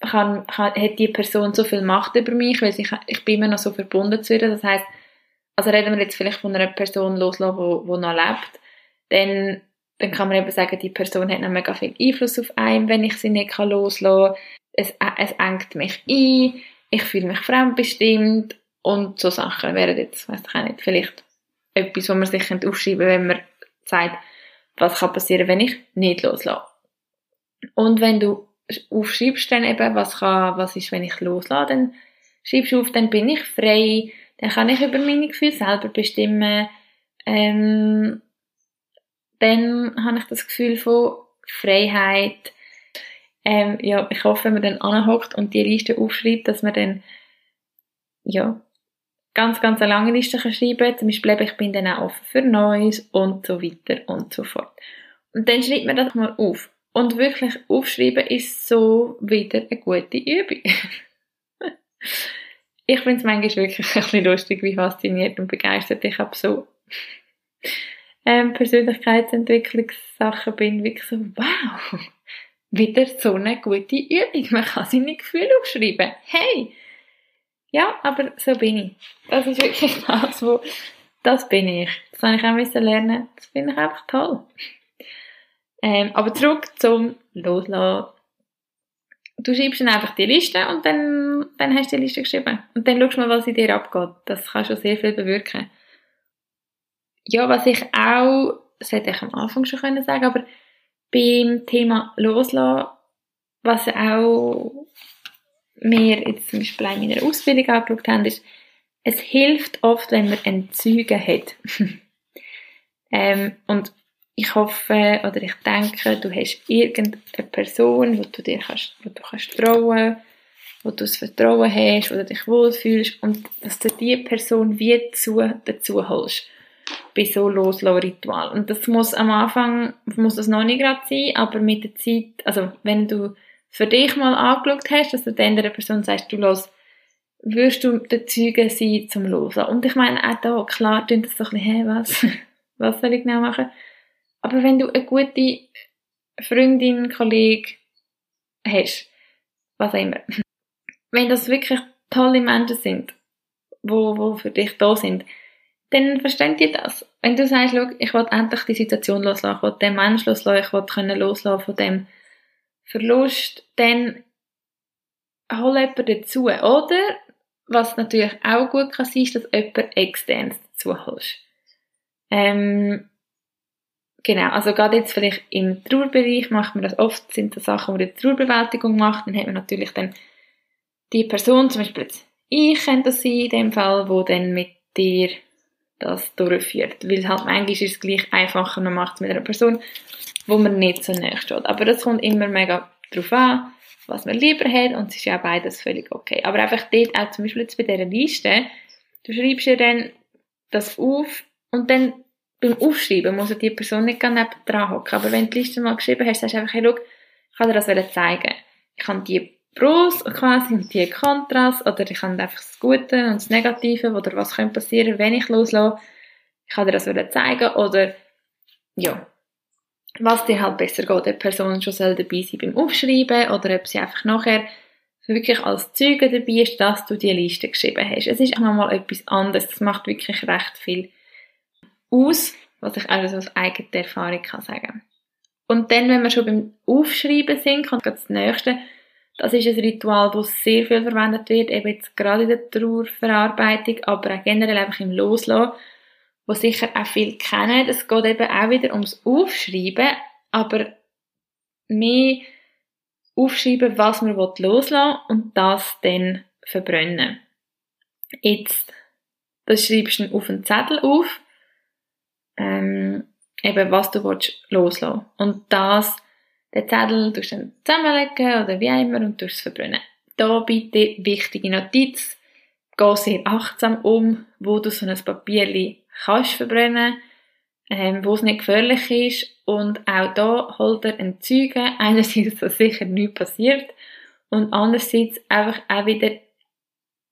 kann, 0.00 0.46
kann, 0.46 0.74
hat 0.74 0.98
die 0.98 1.08
Person 1.08 1.54
so 1.54 1.64
viel 1.64 1.82
Macht 1.82 2.14
über 2.14 2.32
mich, 2.32 2.62
weil 2.62 2.68
ich, 2.68 2.90
ich 3.06 3.24
bin 3.24 3.36
immer 3.36 3.48
noch 3.48 3.58
so 3.58 3.72
verbunden 3.72 4.22
zu 4.22 4.34
ihr. 4.34 4.48
Das 4.48 4.62
heißt, 4.62 4.84
also 5.56 5.70
reden 5.70 5.96
wir 5.96 6.02
jetzt 6.02 6.16
vielleicht 6.16 6.40
von 6.40 6.54
einer 6.54 6.68
Person 6.68 7.16
loslassen, 7.16 7.56
die 7.56 7.90
noch 7.98 8.14
lebt, 8.14 8.60
dann, 9.08 9.60
dann 9.98 10.10
kann 10.12 10.28
man 10.28 10.36
eben 10.36 10.50
sagen, 10.52 10.78
die 10.78 10.90
Person 10.90 11.32
hat 11.32 11.40
noch 11.40 11.48
mega 11.48 11.74
viel 11.74 11.94
Einfluss 12.00 12.38
auf 12.38 12.52
einen, 12.56 12.88
wenn 12.88 13.02
ich 13.02 13.16
sie 13.16 13.30
nicht 13.30 13.56
loslassen 13.58 14.34
kann. 14.34 14.42
Es, 14.72 14.94
es 15.18 15.32
engt 15.32 15.74
mich 15.74 16.04
ein, 16.08 16.62
ich 16.90 17.02
fühle 17.02 17.26
mich 17.26 17.40
fremdbestimmt 17.40 18.56
und 18.82 19.18
so 19.18 19.30
Sachen 19.30 19.74
wären 19.74 19.96
jetzt, 19.96 20.28
weiß 20.28 20.42
ich 20.46 20.54
auch 20.54 20.62
nicht, 20.62 20.80
vielleicht 20.80 21.24
etwas, 21.74 22.08
wo 22.08 22.14
man 22.14 22.26
sich 22.26 22.42
aufschreiben 22.42 22.70
könnte, 22.70 23.06
wenn 23.06 23.26
man 23.26 23.40
sagt, 23.84 24.16
was 24.76 25.00
kann 25.00 25.12
passieren, 25.12 25.48
wenn 25.48 25.60
ich 25.60 25.76
nicht 25.94 26.22
loslasse. 26.22 26.67
Und 27.74 28.00
wenn 28.00 28.20
du 28.20 28.48
aufschreibst 28.90 29.50
dann 29.50 29.64
eben, 29.64 29.94
was 29.94 30.18
kann, 30.18 30.56
was 30.56 30.76
ist, 30.76 30.92
wenn 30.92 31.04
ich 31.04 31.20
loslasse, 31.20 31.74
dann 31.74 31.94
schreibst 32.44 32.72
du 32.72 32.80
auf, 32.80 32.92
dann 32.92 33.10
bin 33.10 33.28
ich 33.28 33.42
frei, 33.42 34.12
dann 34.38 34.50
kann 34.50 34.68
ich 34.68 34.80
über 34.80 34.98
meine 34.98 35.28
Gefühle 35.28 35.52
selber 35.52 35.88
bestimmen, 35.88 36.68
ähm, 37.26 38.22
dann 39.40 40.04
habe 40.04 40.18
ich 40.18 40.24
das 40.24 40.46
Gefühl 40.46 40.76
von 40.76 41.16
Freiheit. 41.46 42.52
Ähm, 43.44 43.78
ja, 43.80 44.06
ich 44.10 44.24
hoffe, 44.24 44.44
wenn 44.44 44.54
man 44.54 44.62
dann 44.62 44.80
anhockt 44.80 45.34
und 45.34 45.54
die 45.54 45.62
Liste 45.62 45.98
aufschreibt, 45.98 46.48
dass 46.48 46.62
man 46.62 46.74
dann, 46.74 47.02
ja, 48.24 48.60
ganz, 49.34 49.60
ganz 49.60 49.80
eine 49.80 49.90
lange 49.90 50.12
Liste 50.12 50.38
kann 50.38 50.52
schreiben 50.52 50.98
Zum 50.98 51.08
Beispiel, 51.08 51.36
ich 51.40 51.56
bin 51.56 51.72
dann 51.72 51.86
auch 51.86 52.06
offen 52.06 52.24
für 52.24 52.42
Neues 52.42 53.08
und 53.12 53.46
so 53.46 53.62
weiter 53.62 54.00
und 54.06 54.34
so 54.34 54.44
fort. 54.44 54.72
Und 55.32 55.48
dann 55.48 55.62
schreibt 55.62 55.86
man 55.86 55.96
das 55.96 56.14
mal 56.14 56.34
auf. 56.36 56.70
Und 56.98 57.16
wirklich 57.16 57.54
aufschreiben 57.68 58.26
ist 58.26 58.66
so 58.66 59.16
wieder 59.20 59.60
eine 59.60 59.78
gute 59.78 60.18
Übung. 60.18 60.62
ich 62.86 63.00
finde 63.00 63.18
es 63.18 63.22
manchmal 63.22 63.54
wirklich 63.54 63.94
ein 63.94 64.02
bisschen 64.02 64.24
lustig, 64.24 64.64
wie 64.64 64.74
fasziniert 64.74 65.38
und 65.38 65.46
begeistert 65.46 66.04
ich 66.04 66.18
habe 66.18 66.34
so 66.34 66.66
ähm, 68.26 68.52
Persönlichkeitsentwicklungssachen 68.52 70.56
bin, 70.56 70.82
wirklich 70.82 71.06
so, 71.06 71.20
wow, 71.36 72.00
wieder 72.72 73.06
so 73.06 73.34
eine 73.34 73.60
gute 73.60 73.94
Übung. 73.94 74.48
Man 74.50 74.64
kann 74.64 74.86
seine 74.86 75.14
Gefühle 75.14 75.50
aufschreiben. 75.60 76.14
Hey! 76.24 76.72
Ja, 77.70 77.94
aber 78.02 78.32
so 78.38 78.54
bin 78.54 78.76
ich. 78.76 78.90
Das 79.28 79.46
ist 79.46 79.62
wirklich 79.62 80.04
das, 80.08 80.42
wo, 80.42 80.60
das 81.22 81.48
bin 81.48 81.68
ich. 81.68 81.90
Das 82.10 82.24
habe 82.24 82.34
ich 82.34 82.42
auch 82.42 82.56
lernen. 82.80 83.28
Das 83.36 83.46
finde 83.46 83.74
ich 83.74 83.78
einfach 83.78 84.04
toll. 84.08 84.42
Ähm, 85.82 86.10
aber 86.14 86.34
zurück 86.34 86.68
zum 86.78 87.16
Loslassen. 87.34 88.12
Du 89.38 89.54
schreibst 89.54 89.80
dann 89.80 89.88
einfach 89.88 90.16
die 90.16 90.26
Liste 90.26 90.66
und 90.68 90.84
dann, 90.84 91.46
dann 91.58 91.76
hast 91.76 91.92
du 91.92 91.96
die 91.96 92.02
Liste 92.02 92.22
geschrieben. 92.22 92.58
Und 92.74 92.88
dann 92.88 93.00
schaust 93.00 93.16
du 93.16 93.20
mal, 93.20 93.28
was 93.28 93.46
in 93.46 93.54
dir 93.54 93.72
abgeht. 93.74 94.16
Das 94.24 94.46
kann 94.46 94.64
schon 94.64 94.76
sehr 94.76 94.96
viel 94.96 95.12
bewirken. 95.12 95.70
Ja, 97.24 97.48
was 97.48 97.66
ich 97.66 97.84
auch, 97.94 98.58
das 98.80 98.90
hätte 98.90 99.10
ich 99.10 99.22
am 99.22 99.34
Anfang 99.34 99.64
schon 99.64 99.78
können 99.78 100.02
sagen, 100.02 100.24
aber 100.24 100.44
beim 101.12 101.66
Thema 101.66 102.12
Loslassen, 102.16 102.88
was 103.62 103.86
auch 103.88 104.86
wir 105.76 106.28
jetzt 106.28 106.50
zum 106.50 106.58
Beispiel 106.60 106.86
in 106.86 107.08
meiner 107.08 107.22
Ausbildung 107.22 107.68
angeschaut 107.68 108.08
haben, 108.08 108.24
ist, 108.24 108.42
es 109.04 109.20
hilft 109.20 109.82
oft, 109.82 110.10
wenn 110.10 110.28
man 110.28 110.38
Entzüge 110.44 111.18
hat. 111.18 111.54
ähm, 113.12 113.56
und 113.66 113.92
ich 114.38 114.54
hoffe 114.54 115.20
oder 115.24 115.42
ich 115.42 115.54
denke, 115.66 116.16
du 116.16 116.32
hast 116.32 116.60
irgendeine 116.68 117.48
Person, 117.50 118.18
wo 118.18 118.22
du 118.22 118.40
dir 118.40 118.60
kannst, 118.60 118.94
wo 119.02 119.10
du 119.10 119.20
kannst 119.20 119.56
trauen, 119.56 120.16
wo 120.84 120.90
du 120.90 120.96
das 120.98 121.16
Vertrauen 121.16 121.74
hast, 121.74 122.12
wo 122.12 122.22
dich 122.22 122.46
wohlfühlst 122.46 123.20
und 123.20 123.44
dass 123.62 123.80
du 123.80 123.88
diese 123.88 124.22
Person 124.22 124.78
wie 124.78 125.10
zu, 125.12 125.42
dazu 125.64 126.08
holst 126.08 126.46
bei 127.16 127.24
so 127.24 127.48
Loslassen-Ritual. 127.48 128.50
Und 128.50 128.70
das 128.70 128.86
muss 128.86 129.12
am 129.12 129.28
Anfang, 129.28 129.94
muss 130.14 130.36
das 130.36 130.46
noch 130.46 130.62
nicht 130.62 130.80
gerade 130.80 131.00
sein, 131.10 131.32
aber 131.34 131.58
mit 131.58 131.82
der 131.82 131.96
Zeit, 131.96 132.46
also 132.46 132.70
wenn 132.84 133.08
du 133.08 133.34
für 133.70 133.88
dich 133.88 134.14
mal 134.14 134.34
angeschaut 134.34 134.88
hast, 134.88 135.14
dass 135.14 135.24
du 135.24 135.32
der 135.32 135.46
anderen 135.46 135.72
Person 135.72 136.04
sagst, 136.04 136.30
du 136.30 136.36
los, 136.36 136.70
wirst 137.42 137.82
du 137.82 137.98
der 137.98 138.24
Zeuge 138.26 138.70
sein 138.70 139.08
zum 139.10 139.26
Losen. 139.26 139.64
Und 139.64 139.84
ich 139.84 139.96
meine, 139.96 140.22
auch 140.22 140.40
da, 140.40 140.64
klar, 140.64 141.08
tun 141.08 141.22
das 141.22 141.36
so 141.36 141.42
ein 141.42 141.50
bisschen, 141.50 141.58
hey, 141.58 141.86
was, 141.86 142.24
was 142.78 143.00
soll 143.00 143.12
ich 143.14 143.24
genau 143.24 143.40
machen? 143.40 143.68
Aber 144.40 144.62
wenn 144.62 144.78
du 144.78 144.92
eine 144.92 145.04
gute 145.04 145.60
Freundin, 146.40 147.10
Kollege 147.10 147.74
hast, 148.66 149.10
was 149.78 149.94
auch 149.94 149.98
immer, 149.98 150.20
wenn 151.10 151.28
das 151.28 151.48
wirklich 151.48 151.80
tolle 152.10 152.40
Menschen 152.40 152.76
sind, 152.76 153.14
wo, 153.82 154.16
wo 154.16 154.36
für 154.36 154.50
dich 154.50 154.76
da 154.78 154.96
sind, 154.96 155.24
dann 155.90 156.20
verstehen 156.20 156.56
die 156.56 156.70
das. 156.70 157.06
Wenn 157.22 157.36
du 157.36 157.46
sagst, 157.46 157.74
schau, 157.74 157.90
ich 157.98 158.12
will 158.12 158.26
endlich 158.30 158.64
die 158.64 158.74
Situation 158.74 159.22
loslassen, 159.22 159.56
ich 159.56 159.62
will 159.62 159.76
den 159.80 159.94
Menschen 159.94 160.28
loslassen, 160.28 160.64
ich 160.64 160.72
will 160.72 160.86
können 160.86 161.18
loslassen 161.18 161.64
von 161.64 161.76
dem 161.76 162.06
Verlust, 162.84 163.66
dann 163.76 164.22
hol 165.52 165.78
jemanden 165.78 166.06
dazu. 166.06 166.44
Oder, 166.44 167.00
was 167.66 167.96
natürlich 167.96 168.32
auch 168.44 168.70
gut 168.70 168.92
kann 168.92 169.06
ist, 169.14 169.34
dass 169.34 169.48
jemand 169.52 169.96
externes 169.96 170.60
dazu 170.72 171.06
holst. 171.06 171.38
Ähm, 172.30 173.08
Genau, 174.24 174.50
also 174.50 174.74
gerade 174.74 174.96
jetzt 174.96 175.12
vielleicht 175.12 175.42
im 175.50 175.84
Trauerbereich 175.84 176.50
macht 176.50 176.74
man 176.74 176.82
das 176.82 176.98
oft, 176.98 177.32
sind 177.32 177.56
das 177.56 177.64
Sachen, 177.64 177.94
wo 177.94 177.98
die 177.98 178.12
Trauerbewältigung 178.12 178.96
macht, 178.96 179.26
dann 179.26 179.36
hat 179.36 179.46
man 179.46 179.54
natürlich 179.54 179.92
dann 179.92 180.14
die 181.12 181.24
Person, 181.24 181.70
zum 181.70 181.82
Beispiel 181.82 182.02
jetzt 182.02 182.28
ich 182.48 182.84
könnte 182.84 183.10
das 183.10 183.22
sein, 183.22 183.32
in 183.32 183.48
dem 183.50 183.72
Fall, 183.72 184.08
wo 184.08 184.22
dann 184.22 184.54
mit 184.54 184.70
dir 184.96 185.30
das 185.98 186.34
durchführt. 186.36 187.04
Weil 187.04 187.28
halt 187.28 187.44
manchmal 187.44 187.70
ist 187.70 187.82
es 187.82 188.00
gleich 188.00 188.32
einfacher, 188.32 188.80
man 188.80 188.94
macht 188.94 189.16
es 189.16 189.20
mit 189.20 189.30
einer 189.30 189.40
Person, 189.40 189.80
wo 190.46 190.58
man 190.58 190.78
nicht 190.78 191.04
so 191.04 191.12
näher 191.12 191.36
steht. 191.36 191.66
Aber 191.66 191.84
das 191.84 192.02
kommt 192.02 192.22
immer 192.22 192.48
mega 192.48 192.90
drauf 193.12 193.32
an, 193.32 193.72
was 194.06 194.24
man 194.24 194.36
lieber 194.36 194.68
hat 194.70 194.94
und 194.94 195.10
es 195.10 195.16
ist 195.16 195.24
ja 195.26 195.36
beides 195.36 195.82
völlig 195.82 196.10
okay. 196.10 196.42
Aber 196.44 196.58
einfach 196.58 196.88
dort 196.90 197.18
auch 197.18 197.30
zum 197.30 197.44
Beispiel 197.44 197.62
jetzt 197.62 197.76
bei 197.76 197.84
dieser 197.84 198.06
Liste, 198.06 198.66
du 199.24 199.32
schreibst 199.32 199.66
ja 199.66 199.76
dann 199.76 200.10
das 200.70 200.98
auf 200.98 201.44
und 201.70 201.90
dann 201.90 202.14
beim 202.60 202.76
Aufschreiben 202.80 203.36
muss 203.36 203.56
die 203.56 203.70
Person 203.70 204.04
nicht 204.04 204.20
gerne 204.20 204.42
neben 204.42 204.64
dran 204.66 204.90
hocken. 204.90 205.14
Aber 205.14 205.30
wenn 205.30 205.44
du 205.44 205.50
die 205.50 205.58
Liste 205.60 205.80
mal 205.80 205.96
geschrieben 205.96 206.26
hast, 206.26 206.40
sagst 206.40 206.54
du 206.54 206.58
einfach, 206.58 206.74
hey, 206.74 206.82
schau, 206.84 206.96
ich 206.96 207.58
kann 207.58 207.68
dir 207.68 207.94
das 207.94 208.12
zeigen. 208.12 208.54
Ich 208.96 209.04
kann 209.04 209.24
die 209.24 209.58
Pros 209.74 210.24
quasi 210.24 210.74
und 210.74 210.92
die 210.92 211.08
Kontras 211.08 211.86
oder 211.86 212.10
ich 212.10 212.18
kann 212.18 212.40
einfach 212.40 212.56
das 212.56 212.78
Gute 212.80 213.26
und 213.26 213.34
das 213.34 213.50
Negative 213.50 214.12
oder 214.12 214.36
was 214.36 214.56
könnte 214.56 214.74
passieren, 214.74 215.18
wenn 215.18 215.34
ich 215.34 215.48
loslasse. 215.48 215.98
Ich 216.66 216.74
kann 216.74 216.86
dir 216.86 216.92
das 216.92 217.04
zeigen 217.04 217.74
oder 217.74 218.14
ja, 218.96 219.26
was 220.18 220.44
dir 220.46 220.60
halt 220.60 220.78
besser 220.78 221.04
geht, 221.04 221.26
die 221.26 221.32
Person 221.32 221.80
schon 221.80 221.92
soll 221.92 222.16
dabei 222.16 222.42
sein 222.42 222.58
beim 222.60 222.76
Aufschreiben 222.76 223.50
oder 223.52 223.76
ob 223.76 223.86
sie 223.86 224.00
einfach 224.00 224.24
nachher 224.24 224.64
wirklich 225.28 225.60
als 225.60 225.92
Zeuge 225.92 226.30
dabei 226.30 226.62
ist, 226.62 226.80
dass 226.80 227.06
du 227.06 227.16
die 227.16 227.32
Liste 227.32 227.68
geschrieben 227.68 228.08
hast. 228.08 228.26
Es 228.26 228.40
ist 228.40 228.56
auch 228.56 228.60
nochmal 228.60 228.96
etwas 228.96 229.22
anderes. 229.28 229.68
Das 229.68 229.80
macht 229.80 230.06
wirklich 230.06 230.48
recht 230.48 230.78
viel 230.78 231.10
aus, 232.10 232.54
was 232.80 232.96
ich 232.96 233.08
also 233.10 233.36
aus 233.36 233.54
eigener 233.56 233.88
Erfahrung 233.92 234.42
kann 234.42 234.60
sagen. 234.60 235.02
Und 235.66 235.90
dann, 235.92 236.08
wenn 236.08 236.22
wir 236.22 236.30
schon 236.30 236.46
beim 236.46 236.74
Aufschreiben 236.86 237.60
sind, 237.60 237.86
kommt 237.86 238.06
das 238.06 238.30
nächste. 238.30 238.78
Das 239.36 239.52
ist 239.52 239.68
ein 239.68 239.78
Ritual, 239.78 240.30
das 240.32 240.62
sehr 240.64 240.86
viel 240.86 241.02
verwendet 241.02 241.48
wird, 241.48 241.70
eben 241.70 241.88
jetzt 241.88 242.16
gerade 242.16 242.42
in 242.44 242.48
der 242.48 242.70
Trauerverarbeitung, 242.70 244.02
aber 244.04 244.34
auch 244.34 244.44
generell 244.44 244.78
einfach 244.78 245.00
im 245.00 245.12
Loslassen, 245.12 245.72
wo 246.46 246.54
sicher 246.54 246.88
auch 246.94 247.06
viele 247.06 247.36
kennen. 247.36 247.88
Es 247.88 248.08
geht 248.08 248.24
eben 248.24 248.48
auch 248.48 248.70
wieder 248.70 248.92
ums 248.92 249.20
Aufschreiben, 249.24 250.08
aber 250.50 250.94
mehr 251.86 252.38
aufschreiben, 253.36 253.96
was 253.96 254.22
man 254.22 254.34
loslassen 254.34 254.94
will 254.96 255.18
und 255.28 255.56
das 255.56 255.98
dann 256.02 256.44
verbrennen. 256.66 257.38
Jetzt, 258.42 258.92
das 259.66 259.86
schreibst 259.86 260.18
du 260.18 260.34
auf 260.34 260.48
einen 260.48 260.64
Zettel 260.64 260.98
auf 261.00 261.40
ähm, 262.58 263.24
eben 263.62 263.90
was 263.90 264.10
du 264.10 264.22
willst 264.24 264.62
loslassen. 264.70 265.24
Und 265.36 265.64
das, 265.68 266.16
den 266.74 266.88
Zettel 266.88 267.32
tust 267.32 267.52
du 267.52 267.56
dann 267.56 267.72
zusammenlegen 267.84 268.64
oder 268.64 268.80
wie 268.80 268.86
immer 268.86 269.18
und 269.18 269.38
tust 269.38 269.56
es 269.56 269.60
verbrennen. 269.62 270.00
Da 270.36 270.60
bitte 270.60 271.16
wichtige 271.18 271.70
Notiz. 271.70 272.36
Geh 272.96 273.16
sehr 273.16 273.40
achtsam 273.44 273.98
um, 274.02 274.46
wo 274.58 274.78
du 274.80 274.90
so 274.90 275.06
ein 275.06 275.18
Papier 275.24 275.96
kannst 276.24 276.54
verbrennen, 276.54 277.18
ähm, 277.90 278.24
wo 278.24 278.34
es 278.34 278.42
nicht 278.42 278.58
gefährlich 278.58 279.10
ist. 279.10 279.56
Und 279.64 280.00
auch 280.08 280.34
da 280.34 280.74
er 280.78 281.18
ein 281.20 281.40
Zeuge. 281.40 281.82
Einerseits, 281.98 282.56
dass 282.60 282.76
sicher 282.76 283.04
nichts 283.04 283.34
passiert. 283.34 283.90
Und 284.50 284.72
andererseits 284.72 285.40
einfach 285.48 285.80
auch 285.88 286.06
wieder, 286.06 286.30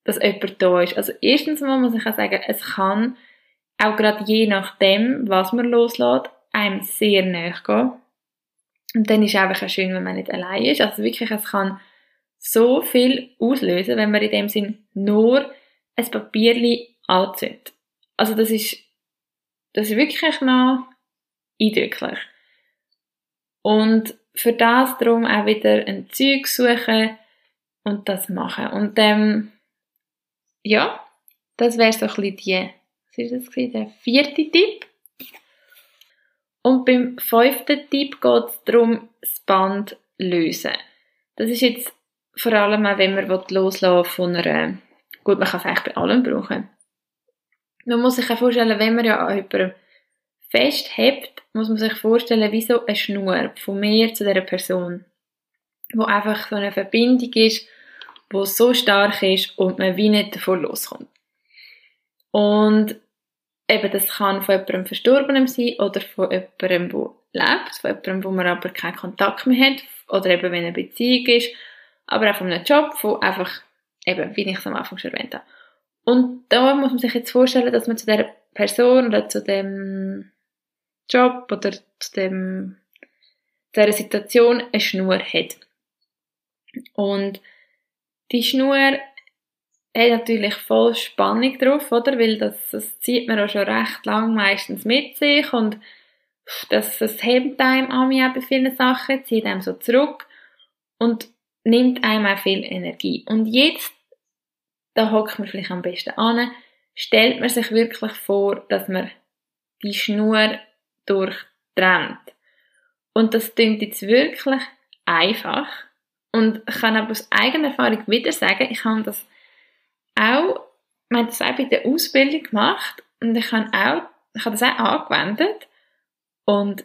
dass 0.04 0.22
jemand 0.22 0.60
da 0.62 0.80
ist. 0.82 0.96
Also 0.96 1.12
erstens 1.20 1.60
mal 1.60 1.78
muss 1.78 1.94
ich 1.94 2.06
auch 2.06 2.16
sagen, 2.16 2.40
es 2.46 2.60
kann 2.74 3.16
auch 3.78 3.96
gerade 3.96 4.24
je 4.24 4.46
nachdem, 4.46 5.28
was 5.28 5.52
man 5.52 5.66
loslässt, 5.66 6.30
einem 6.52 6.82
sehr 6.82 7.24
nahe 7.24 7.54
gehen. 7.64 7.92
Und 8.94 9.10
dann 9.10 9.22
ist 9.22 9.34
es 9.34 9.40
einfach 9.40 9.62
auch 9.62 9.68
schön, 9.68 9.92
wenn 9.92 10.04
man 10.04 10.16
nicht 10.16 10.30
allein 10.30 10.64
ist. 10.64 10.80
Also 10.80 11.02
wirklich, 11.02 11.30
es 11.30 11.44
kann 11.44 11.80
so 12.38 12.80
viel 12.82 13.34
auslösen, 13.38 13.96
wenn 13.96 14.10
man 14.10 14.22
in 14.22 14.30
dem 14.30 14.48
Sinn 14.48 14.86
nur 14.94 15.52
ein 15.96 16.10
Papierli 16.10 16.96
anzündet. 17.06 17.72
Also 18.16 18.34
das 18.34 18.50
ist, 18.50 18.78
das 19.74 19.90
ist 19.90 19.96
wirklich 19.96 20.40
noch 20.40 20.86
eindrücklich. 21.60 22.18
Und 23.62 24.14
für 24.34 24.52
das 24.52 24.96
darum 24.98 25.26
auch 25.26 25.46
wieder 25.46 25.86
ein 25.86 26.08
Zeug 26.10 26.46
suchen 26.46 27.18
und 27.84 28.08
das 28.08 28.28
machen. 28.28 28.68
Und 28.68 28.98
ähm, 28.98 29.52
ja, 30.62 31.04
das 31.56 31.78
wäre 31.78 31.92
so 31.92 32.06
ein 32.06 32.14
bisschen 32.14 32.36
die, 32.36 32.70
was 33.16 33.32
ist 33.32 33.48
das 33.48 33.72
der 33.72 33.88
vierte 34.00 34.50
Tipp. 34.50 34.86
Und 36.62 36.84
beim 36.84 37.16
fünften 37.18 37.88
Tipp 37.90 38.20
geht 38.20 38.44
es 38.48 38.64
darum, 38.64 39.08
das 39.20 39.40
Band 39.40 39.96
lösen. 40.18 40.72
Das 41.36 41.48
ist 41.48 41.60
jetzt 41.60 41.92
vor 42.36 42.52
allem 42.52 42.84
auch, 42.84 42.98
wenn 42.98 43.14
man 43.14 43.28
loslassen 43.48 44.10
von 44.10 44.36
einer, 44.36 44.78
gut, 45.22 45.38
man 45.38 45.48
kann 45.48 45.60
es 45.60 45.66
eigentlich 45.66 45.84
bei 45.84 45.96
allem 45.96 46.22
brauchen. 46.22 46.68
Man 47.84 48.00
muss 48.00 48.16
sich 48.16 48.28
auch 48.30 48.38
vorstellen, 48.38 48.78
wenn 48.78 48.96
man 48.96 49.04
ja 49.04 49.18
an 49.18 49.36
jemandem 49.36 49.72
festhebt, 50.50 51.42
muss 51.52 51.68
man 51.68 51.78
sich 51.78 51.94
vorstellen, 51.94 52.50
wie 52.52 52.62
so 52.62 52.84
eine 52.84 52.96
Schnur 52.96 53.52
von 53.56 53.78
mir 53.78 54.12
zu 54.12 54.24
dieser 54.24 54.40
Person, 54.40 55.04
wo 55.94 56.02
einfach 56.02 56.48
so 56.48 56.56
eine 56.56 56.72
Verbindung 56.72 57.32
ist, 57.34 57.66
wo 58.30 58.44
so 58.44 58.74
stark 58.74 59.22
ist 59.22 59.56
und 59.56 59.78
man 59.78 59.96
wie 59.96 60.08
nicht 60.08 60.34
davon 60.34 60.62
loskommt. 60.62 61.08
Und 62.32 62.96
eben, 63.68 63.90
das 63.90 64.08
kann 64.08 64.42
von 64.42 64.54
jemandem 64.54 64.86
Verstorbenem 64.86 65.46
sein 65.46 65.74
oder 65.78 66.00
von 66.00 66.30
jemandem, 66.30 66.88
der 66.88 67.10
lebt, 67.32 67.76
von 67.80 67.90
jemandem, 67.90 68.24
wo 68.24 68.30
man 68.30 68.46
aber 68.46 68.68
keinen 68.70 68.96
Kontakt 68.96 69.46
mehr 69.46 69.72
hat, 69.72 69.82
oder 70.08 70.30
eben, 70.30 70.52
wenn 70.52 70.64
eine 70.64 70.72
Beziehung 70.72 71.26
ist, 71.26 71.50
aber 72.06 72.30
auch 72.30 72.36
von 72.36 72.50
einem 72.50 72.64
Job, 72.64 72.94
wo 73.02 73.16
einfach, 73.16 73.62
eben, 74.04 74.36
wie 74.36 74.48
ich 74.48 74.58
es 74.58 74.66
am 74.66 74.76
Anfang 74.76 74.98
schon 74.98 75.12
erwähnt 75.12 75.34
habe. 75.34 75.44
Und 76.04 76.44
da 76.48 76.74
muss 76.74 76.90
man 76.90 76.98
sich 76.98 77.14
jetzt 77.14 77.32
vorstellen, 77.32 77.72
dass 77.72 77.88
man 77.88 77.98
zu 77.98 78.06
der 78.06 78.32
Person 78.54 79.08
oder 79.08 79.28
zu 79.28 79.42
dem 79.42 80.30
Job 81.10 81.50
oder 81.50 81.72
zu 81.72 82.12
dem, 82.14 82.76
dieser 83.74 83.92
Situation 83.92 84.62
eine 84.72 84.80
Schnur 84.80 85.18
hat. 85.18 85.56
Und 86.94 87.40
die 88.30 88.42
Schnur 88.42 88.98
hat 89.96 90.10
natürlich 90.10 90.54
voll 90.54 90.94
Spannung 90.94 91.58
drauf, 91.58 91.90
oder? 91.90 92.18
Weil 92.18 92.38
das, 92.38 92.70
das 92.70 93.00
zieht 93.00 93.28
man 93.28 93.38
auch 93.38 93.48
schon 93.48 93.62
recht 93.62 94.04
lang 94.04 94.34
meistens 94.34 94.84
mit 94.84 95.16
sich 95.16 95.52
und 95.52 95.78
das, 96.70 96.98
das 96.98 97.22
hebt 97.22 97.60
einem 97.60 97.90
an 97.90 98.08
mir 98.08 98.30
bei 98.34 98.40
vielen 98.40 98.74
Sachen, 98.76 99.24
zieht 99.24 99.46
einem 99.46 99.62
so 99.62 99.72
zurück 99.72 100.26
und 100.98 101.28
nimmt 101.64 102.04
einem 102.04 102.26
auch 102.26 102.38
viel 102.38 102.62
Energie. 102.64 103.24
Und 103.28 103.46
jetzt, 103.46 103.92
da 104.94 105.10
hockt 105.10 105.38
man 105.38 105.48
vielleicht 105.48 105.70
am 105.70 105.82
besten 105.82 106.10
an, 106.10 106.50
stellt 106.94 107.40
man 107.40 107.48
sich 107.48 107.72
wirklich 107.72 108.12
vor, 108.12 108.64
dass 108.68 108.88
man 108.88 109.10
die 109.82 109.92
Schnur 109.94 110.58
durchtrennt. 111.06 112.18
Und 113.12 113.34
das 113.34 113.54
klingt 113.54 113.82
jetzt 113.82 114.02
wirklich 114.02 114.62
einfach. 115.04 115.68
Und 116.32 116.62
ich 116.68 116.76
kann 116.76 116.96
aber 116.96 117.10
aus 117.10 117.26
eigener 117.30 117.68
Erfahrung 117.68 118.02
wieder 118.06 118.32
sagen, 118.32 118.68
ich 118.70 118.84
habe 118.84 119.02
das 119.02 119.26
auch, 120.18 120.60
ich 121.10 121.16
habe 121.16 121.26
das 121.26 121.40
auch 121.40 121.56
bei 121.56 121.64
der 121.64 121.86
Ausbildung 121.86 122.42
gemacht 122.42 123.02
und 123.20 123.36
ich 123.36 123.52
habe 123.52 123.68
auch, 123.72 124.02
ich 124.34 124.44
habe 124.44 124.56
das 124.56 124.62
auch 124.62 125.08
angewendet 125.10 125.68
und 126.44 126.84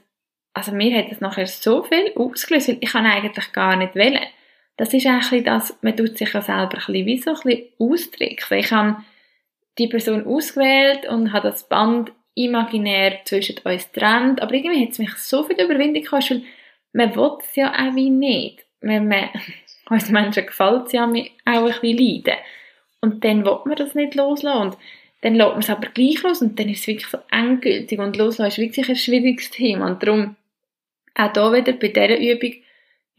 also 0.54 0.72
mir 0.74 0.98
hat 0.98 1.12
das 1.12 1.22
nachher 1.22 1.48
so 1.48 1.84
viel 1.84 2.12
ausgelöst, 2.16 2.68
weil 2.68 2.78
ich 2.82 2.92
kann 2.92 3.06
eigentlich 3.06 3.54
gar 3.54 3.76
nicht 3.76 3.96
wählen. 3.96 4.26
Das 4.78 4.94
ist 4.94 5.06
eigentlich 5.06 5.44
das, 5.44 5.78
man 5.82 5.96
tut 5.96 6.18
sich 6.18 6.34
ja 6.34 6.42
selber 6.42 6.74
ein 6.74 6.80
bisschen 6.80 7.06
wie 7.06 7.18
so 7.18 7.32
ein 7.32 7.40
bisschen 7.44 7.68
austricksen. 7.78 8.58
Ich 8.58 8.72
habe 8.72 9.04
die 9.78 9.88
Person 9.88 10.26
ausgewählt 10.26 11.08
und 11.08 11.32
habe 11.32 11.50
das 11.50 11.68
Band 11.68 12.12
imaginär 12.36 13.20
zwischen 13.26 13.58
uns 13.64 13.92
trennt, 13.92 14.42
aber 14.42 14.54
irgendwie 14.54 14.84
hat 14.84 14.92
es 14.92 15.00
mich 15.00 15.14
so 15.16 15.44
viel 15.44 15.62
Überwindung 15.62 16.02
gekostet, 16.04 16.44
weil 16.94 17.08
man 17.08 17.16
will 17.16 17.38
es 17.42 17.56
ja 17.56 17.72
auch 17.74 17.96
wie 17.96 18.10
nicht. 18.10 18.66
Wenn 18.82 19.08
man, 19.08 19.30
uns 19.90 20.10
Menschen 20.10 20.46
gefällt 20.46 20.88
es 20.88 20.94
ja 20.94 21.06
auch 21.06 21.14
ein 21.14 21.30
bisschen 21.46 21.98
leiden. 21.98 22.40
Und 23.02 23.24
dann 23.26 23.46
will 23.46 23.60
man 23.66 23.76
das 23.76 23.96
nicht 23.96 24.16
loslassen. 24.16 24.62
Und 24.62 24.78
dann 25.22 25.36
lässt 25.36 25.50
man 25.52 25.60
es 25.60 25.70
aber 25.70 25.88
gleich 25.90 26.22
los 26.24 26.42
und 26.42 26.60
dann 26.60 26.70
ist 26.70 26.82
es 26.82 26.88
wirklich 26.88 27.08
so 27.08 27.20
endgültig 27.32 28.00
und 28.00 28.18
loslassen 28.18 28.52
ist 28.52 28.58
wirklich 28.58 28.90
ein 28.90 28.96
schwieriges 28.96 29.52
Thema. 29.52 29.88
Und 29.88 30.04
darum 30.04 30.36
auch 31.16 31.34
da 31.34 31.54
wieder 31.54 31.74
bei 31.74 31.90
dieser 31.90 32.20
Übung, 32.20 32.54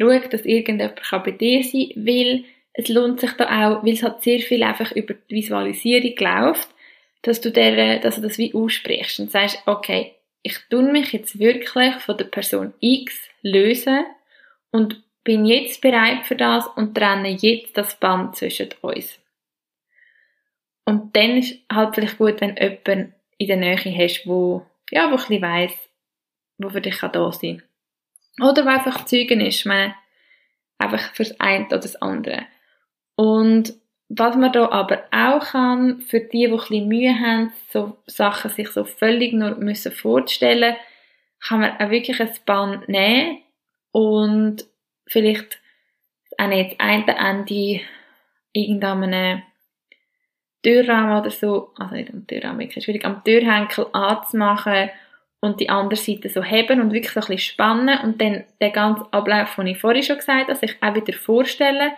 schau, 0.00 0.28
dass 0.28 0.44
irgendjemand 0.44 1.00
bei 1.10 1.30
dir 1.30 1.62
sein 1.62 1.90
kann, 1.94 2.06
weil 2.06 2.44
es 2.74 2.88
lohnt 2.88 3.20
sich 3.20 3.32
da 3.32 3.44
auch, 3.44 3.84
weil 3.84 3.92
es 3.92 4.02
hat 4.02 4.22
sehr 4.22 4.40
viel 4.40 4.62
einfach 4.62 4.92
über 4.92 5.14
die 5.14 5.36
Visualisierung 5.36 6.14
läuft, 6.18 6.68
dass 7.22 7.40
du 7.40 7.50
der, 7.50 7.98
dass 8.00 8.16
du 8.16 8.22
das 8.22 8.38
wie 8.38 8.54
aussprichst 8.54 9.20
und 9.20 9.30
sagst, 9.30 9.62
okay, 9.66 10.12
ich 10.42 10.58
tue 10.70 10.82
mich 10.82 11.12
jetzt 11.12 11.38
wirklich 11.38 11.94
von 11.96 12.16
der 12.16 12.24
Person 12.24 12.74
X 12.80 13.28
lösen 13.42 14.04
und 14.72 15.02
bin 15.22 15.44
jetzt 15.44 15.80
bereit 15.80 16.26
für 16.26 16.34
das 16.34 16.66
und 16.74 16.96
trenne 16.96 17.28
jetzt 17.28 17.76
das 17.76 17.94
Band 17.94 18.34
zwischen 18.34 18.70
uns. 18.80 19.21
Und 20.84 21.14
dann 21.16 21.38
ist 21.38 21.58
halt 21.72 21.94
vielleicht 21.94 22.18
gut, 22.18 22.40
wenn 22.40 22.56
jemand 22.56 23.14
in 23.38 23.46
der 23.46 23.56
Nähe 23.56 23.76
hast, 23.76 24.26
wo, 24.26 24.66
ja, 24.90 25.04
wo 25.10 25.14
ein 25.14 25.16
bisschen 25.16 25.42
weiss, 25.42 25.72
wo 26.58 26.68
für 26.70 26.80
dich 26.80 26.98
da 26.98 27.32
sein 27.32 27.62
kann. 28.38 28.48
Oder 28.48 28.64
wo 28.64 28.68
einfach 28.68 29.04
Zeugen 29.04 29.40
ist, 29.40 29.60
ich 29.60 29.64
meine, 29.64 29.94
einfach 30.78 31.14
fürs 31.14 31.38
eine 31.40 31.66
oder 31.66 31.78
das 31.78 31.96
andere. 31.96 32.46
Und 33.14 33.74
was 34.08 34.36
man 34.36 34.52
da 34.52 34.68
aber 34.70 35.04
auch 35.10 35.40
kann, 35.40 36.02
für 36.02 36.20
die, 36.20 36.46
die 36.46 36.46
ein 36.46 36.56
bisschen 36.56 36.88
Mühe 36.88 37.18
haben, 37.18 37.52
so 37.70 37.96
Sachen 38.06 38.50
sich 38.50 38.68
so 38.68 38.84
völlig 38.84 39.32
nur 39.32 39.56
müssen 39.56 39.92
vorzustellen, 39.92 40.76
kann 41.40 41.60
man 41.60 41.76
auch 41.78 41.90
wirklich 41.90 42.20
ein 42.20 42.30
Band 42.44 42.88
nehmen 42.88 43.38
und 43.90 44.66
vielleicht 45.06 45.60
auch 46.38 46.46
nicht 46.46 46.78
das 46.78 46.80
eine 46.80 47.18
Ende 47.18 47.80
irgendeinem 48.52 49.42
Türrahmen 50.62 51.20
oder 51.20 51.30
so, 51.30 51.72
also 51.78 51.94
nicht 51.94 52.12
am 52.12 52.26
Türrahmen, 52.26 52.68
ist 52.68 52.82
schwierig, 52.82 53.04
am 53.04 53.22
Türhenkel 53.24 53.86
anzumachen 53.92 54.90
und 55.40 55.60
die 55.60 55.68
andere 55.68 56.00
Seite 56.00 56.28
so 56.28 56.42
heben 56.42 56.80
und 56.80 56.92
wirklich 56.92 57.12
so 57.12 57.20
ein 57.20 57.26
bisschen 57.26 57.52
spannen 57.52 57.98
und 58.02 58.20
dann 58.20 58.44
den 58.60 58.72
ganzen 58.72 59.12
Ablauf, 59.12 59.56
den 59.56 59.66
ich 59.66 59.78
vorhin 59.78 60.02
schon 60.02 60.18
gesagt 60.18 60.48
habe, 60.48 60.54
sich 60.54 60.76
auch 60.80 60.94
wieder 60.94 61.12
vorstellen, 61.12 61.92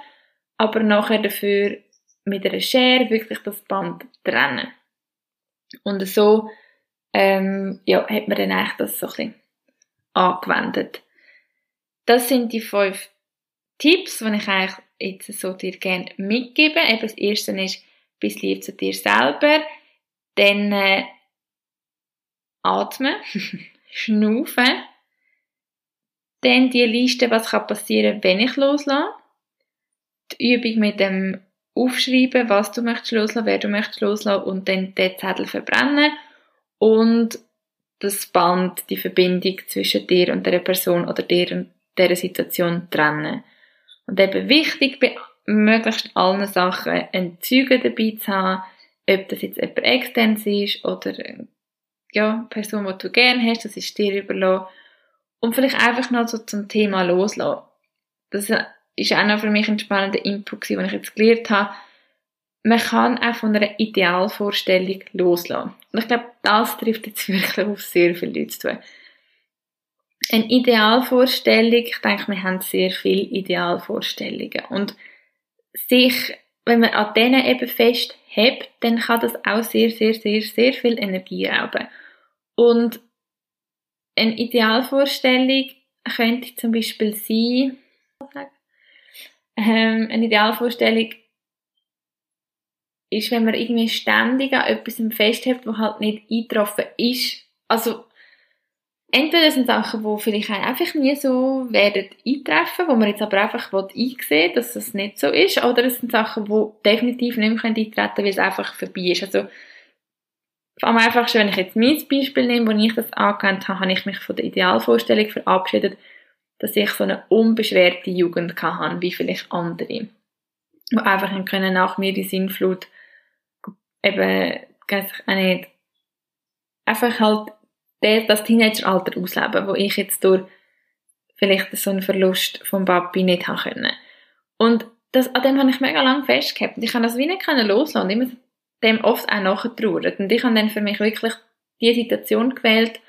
aber 0.57 0.81
nachher 0.81 1.19
dafür 1.19 1.77
mit 2.25 2.47
einer 2.47 2.61
Schere 2.61 3.11
wirklich 3.11 3.39
das 3.41 3.61
Band 3.63 4.07
trennen. 4.25 4.69
Und 5.83 6.07
so 6.07 6.49
ähm, 7.13 7.81
ja, 7.85 8.07
hat 8.09 8.29
man 8.29 8.39
dann 8.39 8.53
eigentlich 8.53 8.77
das 8.79 8.99
so 8.99 9.07
ein 9.07 9.11
bisschen 9.11 9.35
angewendet. 10.15 11.03
Das 12.07 12.29
sind 12.29 12.53
die 12.53 12.61
fünf 12.61 13.11
Tipps, 13.79 14.19
die 14.19 14.37
ich 14.37 14.49
eigentlich 14.49 14.77
jetzt 14.99 15.41
so 15.41 15.53
dir 15.53 15.73
gerne 15.73 16.11
mitgebe. 16.17 16.81
Eben 16.81 17.01
das 17.01 17.15
erste 17.15 17.53
ist, 17.61 17.83
bist 18.25 18.41
lieb 18.41 18.65
zu 18.65 18.73
dir 18.73 18.95
selber. 18.95 19.63
Dann 20.37 20.73
äh, 20.73 21.05
atmen, 22.63 23.17
schnaufen. 23.91 24.83
Dann 26.41 26.71
die 26.71 26.85
Liste, 26.85 27.31
was 27.31 27.51
kann 27.51 27.67
passieren, 27.67 28.23
wenn 28.23 28.41
ich 28.41 28.57
loslasse. 28.57 29.11
Die 30.33 30.55
Übung 30.55 30.81
mit 30.81 31.01
dem 31.01 31.41
Aufschreiben, 31.75 32.49
was 32.49 32.73
du 32.73 32.83
möchtest 32.83 33.13
loslassen, 33.13 33.47
wer 33.47 33.59
du 33.59 33.69
möchtest 33.69 34.01
loslassen 34.01 34.45
und 34.45 34.69
dann 34.69 34.95
den 34.95 35.19
Zettel 35.19 35.47
verbrennen 35.47 36.13
und 36.79 37.39
das 37.99 38.27
Band, 38.27 38.89
die 38.91 38.97
Verbindung 38.97 39.59
zwischen 39.67 40.07
dir 40.07 40.33
und 40.33 40.47
der 40.47 40.59
Person 40.61 41.07
oder 41.09 41.23
dir 41.23 41.51
und 41.53 41.71
dieser 41.99 42.17
Situation 42.17 42.89
trennen. 42.91 43.45
Und 44.07 44.21
eben 44.21 44.49
wichtig, 44.49 45.01
möglichst 45.47 46.11
allen 46.15 46.47
Sachen 46.47 47.05
ein 47.13 47.39
Zeuge 47.41 47.79
dabei 47.79 48.17
zu 48.21 48.33
haben, 48.33 48.63
ob 49.09 49.29
das 49.29 49.43
jetzt 49.43 49.57
jemand 49.57 49.79
extern 49.79 50.37
ist 50.37 50.85
oder 50.85 51.15
ja, 52.13 52.33
eine 52.33 52.47
Person, 52.49 52.87
die 52.87 52.99
du 52.99 53.11
gerne 53.11 53.51
hast, 53.51 53.65
das 53.65 53.77
ist 53.77 53.99
dir 53.99 54.23
überlassen. 54.23 54.67
Und 55.41 55.55
vielleicht 55.55 55.77
einfach 55.77 56.11
noch 56.11 56.29
so 56.29 56.39
zum 56.39 56.69
Thema 56.69 57.03
loslassen. 57.03 57.63
Das 58.31 58.51
ist 58.97 59.13
auch 59.13 59.27
noch 59.27 59.41
für 59.41 59.51
mich 59.51 59.69
ein 59.69 59.79
spannender 59.79 60.25
Input, 60.25 60.69
den 60.69 60.85
ich 60.85 60.93
jetzt 60.93 61.15
gelernt 61.15 61.51
habe. 61.51 61.75
Man 62.63 62.79
kann 62.79 63.19
auch 63.19 63.35
von 63.35 63.55
einer 63.55 63.79
Idealvorstellung 63.79 65.03
loslassen. 65.13 65.75
Und 65.93 65.99
ich 65.99 66.09
glaube, 66.09 66.25
das 66.43 66.79
trifft 66.79 67.07
jetzt 67.07 67.29
wirklich 67.29 67.67
auf 67.67 67.83
sehr 67.83 68.15
viele 68.15 68.41
Leute 68.41 68.59
zu. 68.59 68.79
Eine 70.33 70.47
Idealvorstellung, 70.47 71.85
ich 71.85 71.99
denke, 71.99 72.29
wir 72.29 72.43
haben 72.43 72.63
sehr 72.63 72.91
viele 72.91 73.23
Idealvorstellungen. 73.23 74.65
Und 74.71 74.97
sich, 75.75 76.35
wenn 76.65 76.81
man 76.81 76.91
an 76.91 77.13
denen 77.15 77.45
eben 77.45 77.69
festhebt, 77.69 78.71
dann 78.81 78.99
kann 78.99 79.21
das 79.21 79.35
auch 79.45 79.63
sehr, 79.63 79.91
sehr, 79.91 80.15
sehr, 80.15 80.41
sehr 80.41 80.73
viel 80.73 80.99
Energie 80.99 81.47
rauben. 81.47 81.89
Und 82.57 83.01
eine 84.17 84.37
Idealvorstellung 84.37 85.71
könnte 86.05 86.55
zum 86.57 86.73
Beispiel 86.73 87.15
sein, 87.15 87.79
ähm, 89.57 90.09
eine 90.11 90.27
Idealvorstellung 90.27 91.11
ist, 93.11 93.31
wenn 93.31 93.45
man 93.45 93.55
irgendwie 93.55 93.89
ständig 93.89 94.53
an 94.53 94.67
etwas 94.67 95.01
festhält, 95.15 95.67
was 95.67 95.79
halt 95.79 96.01
nicht 96.01 96.31
eingetroffen 96.31 96.87
ist. 96.97 97.45
Also, 97.69 98.04
entweder 99.15 99.51
sind 99.51 99.69
Sachen, 99.69 100.03
die 100.03 100.23
vielleicht 100.23 100.51
einfach 100.51 100.93
nie 100.95 101.15
so 101.15 101.67
werden 101.71 102.09
eintreffen, 102.27 102.89
wo 102.89 102.97
man 102.97 103.09
jetzt 103.09 103.23
aber 103.23 103.43
einfach 103.43 103.73
einsehen 103.73 104.53
dass 104.55 104.75
das 104.75 104.93
nicht 104.93 105.21
so 105.21 105.29
ist, 105.29 105.63
oder 105.63 105.85
es 105.85 106.01
sind 106.01 106.11
Sachen, 106.11 106.47
die 106.47 106.67
definitiv 106.85 107.37
nicht 107.37 107.55
mehr 107.55 107.65
eintreten 107.65 107.93
können, 107.93 108.13
weil 108.17 108.27
es 108.27 108.39
einfach 108.39 108.75
vorbei 108.75 109.03
ist. 109.03 109.23
Also, 109.23 109.47
am 110.83 110.97
einfachsten, 110.97 111.39
wenn 111.39 111.49
ich 111.49 111.57
jetzt 111.57 111.77
mein 111.77 112.03
Beispiel 112.09 112.47
nehme, 112.47 112.67
wo 112.67 112.77
ich 112.77 112.95
das 112.95 113.13
angewandt 113.13 113.69
habe, 113.69 113.81
habe 113.81 113.93
ich 113.93 114.05
mich 114.05 114.19
von 114.19 114.35
der 114.35 114.45
Idealvorstellung 114.47 115.31
verabschiedet, 115.31 115.97
dass 116.59 116.75
ich 116.75 116.91
so 116.91 117.05
eine 117.05 117.25
unbeschwerte 117.29 118.11
Jugend 118.11 118.61
hatte, 118.61 119.01
wie 119.01 119.13
vielleicht 119.13 119.51
andere. 119.53 120.09
Die 120.91 120.99
einfach 120.99 121.45
können 121.45 121.75
nach 121.75 121.99
mir 121.99 122.13
die 122.13 122.25
Sinnflut 122.25 122.89
eben, 124.03 124.61
ich 124.89 125.23
auch 125.27 125.35
nicht, 125.35 125.69
einfach 126.85 127.21
halt 127.21 127.53
das 128.27 128.45
Teenageralter 128.45 129.21
ausleben, 129.21 129.67
wo 129.67 129.75
ich 129.75 129.97
jetzt 129.97 130.25
durch 130.25 130.43
vielleicht 131.37 131.77
so 131.77 131.91
einen 131.91 132.03
Verlust 132.03 132.67
vom 132.67 132.85
Papi 132.85 133.23
nicht 133.23 133.49
haben 133.49 133.59
können. 133.59 133.93
Und 134.59 134.87
das, 135.13 135.35
an 135.35 135.43
dem 135.43 135.59
habe 135.59 135.71
ich 135.71 135.81
mega 135.81 136.03
lange 136.03 136.25
festgehalten. 136.25 136.83
Ich 136.83 136.93
kann 136.93 137.03
das 137.03 137.17
wie 137.17 137.27
nicht 137.27 137.47
loslassen 137.47 138.03
und 138.03 138.11
immer 138.11 138.27
dem 138.83 139.03
oft 139.03 139.31
auch 139.31 139.41
nachgetrauert. 139.41 140.19
Und 140.19 140.31
ich 140.31 140.45
habe 140.45 140.55
dann 140.55 140.71
für 140.71 140.81
mich 140.81 141.01
wirklich 141.01 141.33
die 141.81 141.95
Situation 141.95 142.55
gewählt 142.55 143.01